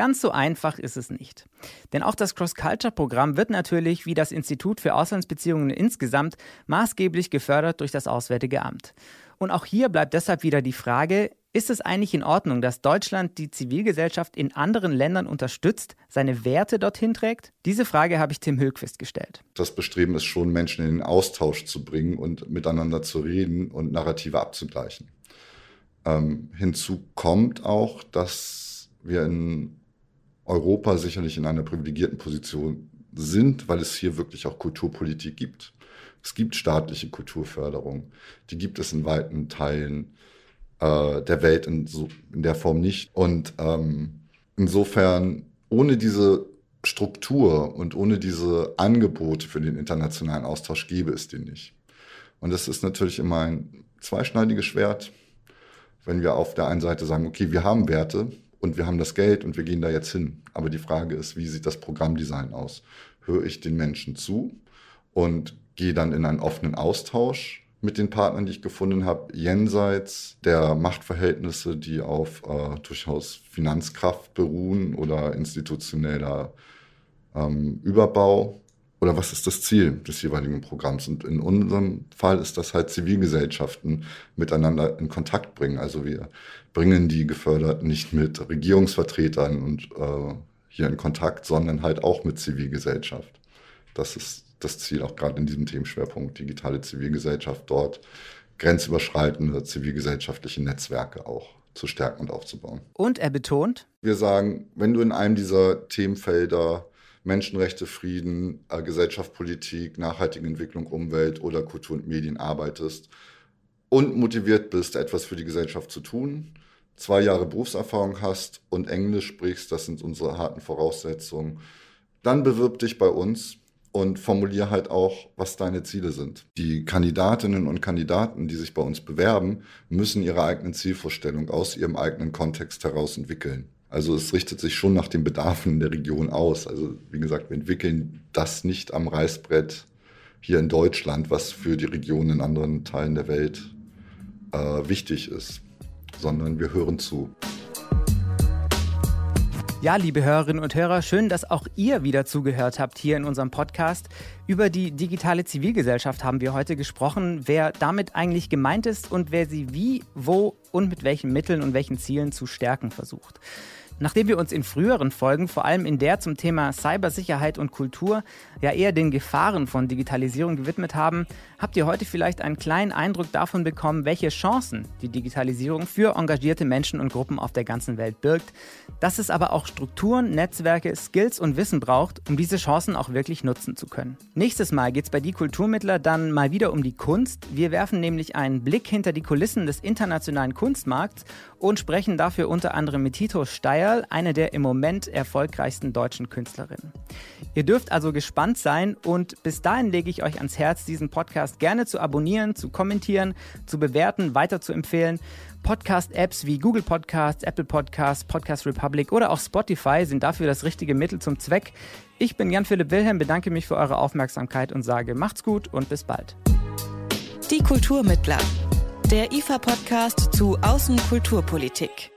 Ganz 0.00 0.22
so 0.22 0.30
einfach 0.30 0.78
ist 0.78 0.96
es 0.96 1.10
nicht. 1.10 1.44
Denn 1.92 2.02
auch 2.02 2.14
das 2.14 2.34
Cross-Culture-Programm 2.34 3.36
wird 3.36 3.50
natürlich, 3.50 4.06
wie 4.06 4.14
das 4.14 4.32
Institut 4.32 4.80
für 4.80 4.94
Auslandsbeziehungen 4.94 5.68
insgesamt, 5.68 6.38
maßgeblich 6.68 7.28
gefördert 7.28 7.82
durch 7.82 7.90
das 7.90 8.06
Auswärtige 8.06 8.62
Amt. 8.62 8.94
Und 9.36 9.50
auch 9.50 9.66
hier 9.66 9.90
bleibt 9.90 10.14
deshalb 10.14 10.42
wieder 10.42 10.62
die 10.62 10.72
Frage, 10.72 11.32
ist 11.52 11.68
es 11.68 11.82
eigentlich 11.82 12.14
in 12.14 12.22
Ordnung, 12.22 12.62
dass 12.62 12.80
Deutschland 12.80 13.36
die 13.36 13.50
Zivilgesellschaft 13.50 14.38
in 14.38 14.56
anderen 14.56 14.92
Ländern 14.92 15.26
unterstützt, 15.26 15.96
seine 16.08 16.46
Werte 16.46 16.78
dorthin 16.78 17.12
trägt? 17.12 17.52
Diese 17.66 17.84
Frage 17.84 18.18
habe 18.18 18.32
ich 18.32 18.40
Tim 18.40 18.58
Hülquist 18.58 18.98
gestellt. 18.98 19.42
Das 19.52 19.74
Bestreben 19.74 20.14
ist 20.14 20.24
schon, 20.24 20.48
Menschen 20.48 20.86
in 20.86 20.92
den 20.92 21.02
Austausch 21.02 21.66
zu 21.66 21.84
bringen 21.84 22.16
und 22.16 22.48
miteinander 22.48 23.02
zu 23.02 23.20
reden 23.20 23.70
und 23.70 23.92
Narrative 23.92 24.40
abzugleichen. 24.40 25.10
Ähm, 26.06 26.48
hinzu 26.56 27.04
kommt 27.14 27.66
auch, 27.66 28.02
dass 28.02 28.88
wir 29.02 29.24
in 29.24 29.79
Europa 30.44 30.96
sicherlich 30.98 31.36
in 31.36 31.46
einer 31.46 31.62
privilegierten 31.62 32.18
Position 32.18 32.90
sind, 33.14 33.68
weil 33.68 33.80
es 33.80 33.94
hier 33.94 34.16
wirklich 34.16 34.46
auch 34.46 34.58
Kulturpolitik 34.58 35.36
gibt. 35.36 35.72
Es 36.22 36.34
gibt 36.34 36.54
staatliche 36.54 37.08
Kulturförderung. 37.08 38.10
Die 38.50 38.58
gibt 38.58 38.78
es 38.78 38.92
in 38.92 39.04
weiten 39.04 39.48
Teilen 39.48 40.14
äh, 40.80 41.22
der 41.22 41.42
Welt 41.42 41.66
in, 41.66 41.86
so, 41.86 42.08
in 42.32 42.42
der 42.42 42.54
Form 42.54 42.80
nicht. 42.80 43.10
Und 43.14 43.54
ähm, 43.58 44.20
insofern, 44.56 45.46
ohne 45.68 45.96
diese 45.96 46.46
Struktur 46.84 47.74
und 47.74 47.94
ohne 47.94 48.18
diese 48.18 48.74
Angebote 48.76 49.46
für 49.46 49.60
den 49.60 49.76
internationalen 49.76 50.44
Austausch 50.44 50.86
gäbe 50.88 51.12
es 51.12 51.28
den 51.28 51.44
nicht. 51.44 51.74
Und 52.40 52.50
das 52.50 52.68
ist 52.68 52.82
natürlich 52.82 53.18
immer 53.18 53.40
ein 53.40 53.84
zweischneidiges 54.00 54.64
Schwert, 54.64 55.12
wenn 56.04 56.22
wir 56.22 56.34
auf 56.34 56.54
der 56.54 56.68
einen 56.68 56.80
Seite 56.80 57.04
sagen, 57.04 57.26
okay, 57.26 57.52
wir 57.52 57.64
haben 57.64 57.88
Werte 57.88 58.32
und 58.60 58.76
wir 58.76 58.86
haben 58.86 58.98
das 58.98 59.14
Geld 59.14 59.44
und 59.44 59.56
wir 59.56 59.64
gehen 59.64 59.80
da 59.80 59.90
jetzt 59.90 60.12
hin. 60.12 60.42
Aber 60.54 60.70
die 60.70 60.78
Frage 60.78 61.16
ist, 61.16 61.36
wie 61.36 61.46
sieht 61.46 61.66
das 61.66 61.80
Programmdesign 61.80 62.52
aus? 62.52 62.82
Höre 63.24 63.44
ich 63.44 63.60
den 63.60 63.76
Menschen 63.76 64.16
zu 64.16 64.52
und 65.12 65.56
gehe 65.76 65.94
dann 65.94 66.12
in 66.12 66.24
einen 66.24 66.40
offenen 66.40 66.74
Austausch 66.74 67.66
mit 67.80 67.96
den 67.96 68.10
Partnern, 68.10 68.44
die 68.44 68.52
ich 68.52 68.62
gefunden 68.62 69.06
habe, 69.06 69.34
jenseits 69.34 70.36
der 70.44 70.74
Machtverhältnisse, 70.74 71.76
die 71.76 72.00
auf 72.00 72.42
äh, 72.46 72.78
durchaus 72.80 73.40
Finanzkraft 73.50 74.34
beruhen 74.34 74.94
oder 74.94 75.34
institutioneller 75.34 76.52
ähm, 77.34 77.80
Überbau. 77.82 78.60
Oder 79.00 79.16
was 79.16 79.32
ist 79.32 79.46
das 79.46 79.62
Ziel 79.62 79.92
des 79.92 80.20
jeweiligen 80.20 80.60
Programms? 80.60 81.08
Und 81.08 81.24
in 81.24 81.40
unserem 81.40 82.04
Fall 82.14 82.38
ist 82.38 82.58
das 82.58 82.74
halt 82.74 82.90
Zivilgesellschaften 82.90 84.04
miteinander 84.36 84.98
in 84.98 85.08
Kontakt 85.08 85.54
bringen. 85.54 85.78
Also 85.78 86.04
wir 86.04 86.28
bringen 86.74 87.08
die 87.08 87.26
Geförderten 87.26 87.88
nicht 87.88 88.12
mit 88.12 88.46
Regierungsvertretern 88.46 89.62
und 89.62 89.84
äh, 89.96 90.34
hier 90.68 90.86
in 90.86 90.98
Kontakt, 90.98 91.46
sondern 91.46 91.82
halt 91.82 92.04
auch 92.04 92.24
mit 92.24 92.38
Zivilgesellschaft. 92.38 93.40
Das 93.94 94.16
ist 94.16 94.44
das 94.60 94.78
Ziel 94.78 95.02
auch 95.02 95.16
gerade 95.16 95.38
in 95.38 95.46
diesem 95.46 95.64
Themenschwerpunkt 95.64 96.38
digitale 96.38 96.82
Zivilgesellschaft 96.82 97.62
dort 97.66 98.00
grenzüberschreitende 98.58 99.64
zivilgesellschaftliche 99.64 100.62
Netzwerke 100.62 101.26
auch 101.26 101.48
zu 101.72 101.86
stärken 101.86 102.20
und 102.20 102.30
aufzubauen. 102.30 102.80
Und 102.92 103.18
er 103.18 103.30
betont, 103.30 103.86
wir 104.02 104.14
sagen, 104.14 104.68
wenn 104.74 104.92
du 104.92 105.00
in 105.00 105.12
einem 105.12 105.34
dieser 105.34 105.88
Themenfelder 105.88 106.84
Menschenrechte, 107.30 107.86
Frieden, 107.86 108.64
äh, 108.68 108.82
Gesellschaft, 108.82 109.34
Politik, 109.34 109.98
nachhaltige 109.98 110.48
Entwicklung, 110.48 110.88
Umwelt 110.88 111.40
oder 111.40 111.62
Kultur 111.62 111.96
und 111.96 112.08
Medien 112.08 112.38
arbeitest 112.38 113.08
und 113.88 114.16
motiviert 114.16 114.70
bist, 114.70 114.96
etwas 114.96 115.26
für 115.26 115.36
die 115.36 115.44
Gesellschaft 115.44 115.92
zu 115.92 116.00
tun, 116.00 116.54
zwei 116.96 117.20
Jahre 117.20 117.46
Berufserfahrung 117.46 118.20
hast 118.20 118.62
und 118.68 118.88
Englisch 118.88 119.28
sprichst, 119.28 119.70
das 119.70 119.86
sind 119.86 120.02
unsere 120.02 120.38
harten 120.38 120.60
Voraussetzungen, 120.60 121.60
dann 122.24 122.42
bewirb 122.42 122.80
dich 122.80 122.98
bei 122.98 123.08
uns 123.08 123.58
und 123.92 124.18
formulier 124.18 124.70
halt 124.70 124.90
auch, 124.90 125.28
was 125.36 125.56
deine 125.56 125.84
Ziele 125.84 126.10
sind. 126.10 126.46
Die 126.58 126.84
Kandidatinnen 126.84 127.68
und 127.68 127.80
Kandidaten, 127.80 128.48
die 128.48 128.56
sich 128.56 128.74
bei 128.74 128.82
uns 128.82 129.02
bewerben, 129.02 129.62
müssen 129.88 130.24
ihre 130.24 130.42
eigenen 130.42 130.74
Zielvorstellungen 130.74 131.48
aus 131.48 131.76
ihrem 131.76 131.94
eigenen 131.94 132.32
Kontext 132.32 132.82
heraus 132.82 133.16
entwickeln. 133.16 133.68
Also 133.90 134.14
es 134.14 134.32
richtet 134.32 134.60
sich 134.60 134.76
schon 134.76 134.94
nach 134.94 135.08
den 135.08 135.24
Bedarfen 135.24 135.80
der 135.80 135.90
Region 135.90 136.30
aus. 136.30 136.68
Also 136.68 136.94
wie 137.10 137.18
gesagt, 137.18 137.50
wir 137.50 137.56
entwickeln 137.56 138.20
das 138.32 138.62
nicht 138.62 138.94
am 138.94 139.08
Reißbrett 139.08 139.84
hier 140.40 140.60
in 140.60 140.68
Deutschland, 140.68 141.28
was 141.28 141.50
für 141.50 141.76
die 141.76 141.86
Region 141.86 142.30
in 142.30 142.40
anderen 142.40 142.84
Teilen 142.84 143.16
der 143.16 143.26
Welt 143.26 143.74
äh, 144.52 144.58
wichtig 144.88 145.28
ist, 145.28 145.60
sondern 146.20 146.60
wir 146.60 146.72
hören 146.72 147.00
zu. 147.00 147.30
Ja, 149.82 149.96
liebe 149.96 150.22
Hörerinnen 150.22 150.62
und 150.62 150.74
Hörer, 150.74 151.02
schön, 151.02 151.28
dass 151.28 151.50
auch 151.50 151.66
ihr 151.74 152.04
wieder 152.04 152.24
zugehört 152.26 152.78
habt 152.78 152.96
hier 152.96 153.16
in 153.16 153.24
unserem 153.24 153.50
Podcast. 153.50 154.08
Über 154.46 154.70
die 154.70 154.92
digitale 154.92 155.44
Zivilgesellschaft 155.44 156.22
haben 156.22 156.40
wir 156.40 156.52
heute 156.52 156.76
gesprochen, 156.76 157.42
wer 157.46 157.72
damit 157.72 158.14
eigentlich 158.14 158.50
gemeint 158.50 158.86
ist 158.86 159.10
und 159.10 159.32
wer 159.32 159.46
sie 159.46 159.72
wie, 159.72 160.04
wo 160.14 160.54
und 160.70 160.90
mit 160.90 161.02
welchen 161.02 161.32
Mitteln 161.32 161.62
und 161.62 161.74
welchen 161.74 161.98
Zielen 161.98 162.30
zu 162.30 162.46
stärken 162.46 162.90
versucht. 162.90 163.40
Nachdem 164.02 164.28
wir 164.28 164.38
uns 164.38 164.50
in 164.50 164.62
früheren 164.62 165.10
Folgen, 165.10 165.46
vor 165.46 165.66
allem 165.66 165.84
in 165.84 165.98
der 165.98 166.20
zum 166.20 166.38
Thema 166.38 166.72
Cybersicherheit 166.72 167.58
und 167.58 167.70
Kultur, 167.70 168.24
ja 168.62 168.72
eher 168.72 168.92
den 168.92 169.10
Gefahren 169.10 169.66
von 169.66 169.88
Digitalisierung 169.88 170.56
gewidmet 170.56 170.94
haben, 170.94 171.26
habt 171.58 171.76
ihr 171.76 171.84
heute 171.84 172.06
vielleicht 172.06 172.40
einen 172.40 172.56
kleinen 172.56 172.92
Eindruck 172.92 173.30
davon 173.30 173.62
bekommen, 173.62 174.06
welche 174.06 174.30
Chancen 174.30 174.88
die 175.02 175.10
Digitalisierung 175.10 175.86
für 175.86 176.16
engagierte 176.16 176.64
Menschen 176.64 176.98
und 176.98 177.12
Gruppen 177.12 177.38
auf 177.38 177.52
der 177.52 177.64
ganzen 177.64 177.98
Welt 177.98 178.22
birgt, 178.22 178.54
dass 179.00 179.18
es 179.18 179.28
aber 179.28 179.52
auch 179.52 179.66
Strukturen, 179.66 180.30
Netzwerke, 180.30 180.96
Skills 180.96 181.38
und 181.38 181.58
Wissen 181.58 181.78
braucht, 181.78 182.26
um 182.26 182.38
diese 182.38 182.56
Chancen 182.56 182.96
auch 182.96 183.10
wirklich 183.10 183.44
nutzen 183.44 183.76
zu 183.76 183.86
können. 183.86 184.16
Nächstes 184.32 184.72
Mal 184.72 184.92
geht 184.92 185.04
es 185.04 185.10
bei 185.10 185.20
Die 185.20 185.32
Kulturmittler 185.32 185.98
dann 185.98 186.32
mal 186.32 186.52
wieder 186.52 186.72
um 186.72 186.82
die 186.82 186.96
Kunst. 186.96 187.48
Wir 187.54 187.70
werfen 187.70 188.00
nämlich 188.00 188.34
einen 188.34 188.64
Blick 188.64 188.88
hinter 188.88 189.12
die 189.12 189.20
Kulissen 189.20 189.66
des 189.66 189.80
internationalen 189.80 190.54
Kunstmarkts 190.54 191.26
und 191.58 191.78
sprechen 191.78 192.16
dafür 192.16 192.48
unter 192.48 192.72
anderem 192.74 193.02
mit 193.02 193.12
Tito 193.12 193.44
Steyer, 193.44 193.89
eine 194.10 194.32
der 194.32 194.52
im 194.52 194.62
Moment 194.62 195.08
erfolgreichsten 195.08 195.92
deutschen 195.92 196.28
Künstlerinnen. 196.28 196.92
Ihr 197.54 197.64
dürft 197.64 197.92
also 197.92 198.12
gespannt 198.12 198.58
sein 198.58 198.96
und 199.04 199.42
bis 199.42 199.62
dahin 199.62 199.90
lege 199.90 200.10
ich 200.10 200.22
euch 200.22 200.36
ans 200.38 200.58
Herz, 200.58 200.84
diesen 200.84 201.08
Podcast 201.08 201.58
gerne 201.58 201.86
zu 201.86 202.00
abonnieren, 202.00 202.54
zu 202.54 202.68
kommentieren, 202.70 203.34
zu 203.66 203.78
bewerten, 203.78 204.34
weiter 204.34 204.60
zu 204.60 204.72
empfehlen. 204.72 205.18
Podcast-Apps 205.62 206.46
wie 206.46 206.58
Google 206.58 206.82
Podcasts, 206.82 207.44
Apple 207.44 207.64
Podcasts, 207.64 208.24
Podcast 208.24 208.66
Republic 208.66 209.12
oder 209.12 209.30
auch 209.30 209.38
Spotify 209.38 210.06
sind 210.06 210.22
dafür 210.22 210.46
das 210.46 210.64
richtige 210.64 210.94
Mittel 210.94 211.18
zum 211.18 211.38
Zweck. 211.38 211.72
Ich 212.18 212.36
bin 212.36 212.50
Jan-Philipp 212.50 212.90
Wilhelm, 212.90 213.18
bedanke 213.18 213.50
mich 213.50 213.66
für 213.66 213.76
eure 213.76 213.98
Aufmerksamkeit 213.98 214.72
und 214.72 214.82
sage 214.82 215.14
macht's 215.14 215.42
gut 215.42 215.68
und 215.68 215.88
bis 215.88 216.04
bald. 216.04 216.36
Die 217.50 217.62
Kulturmittler 217.62 218.38
der 219.10 219.32
IFA-Podcast 219.32 220.32
zu 220.34 220.56
Außenkulturpolitik. 220.62 222.12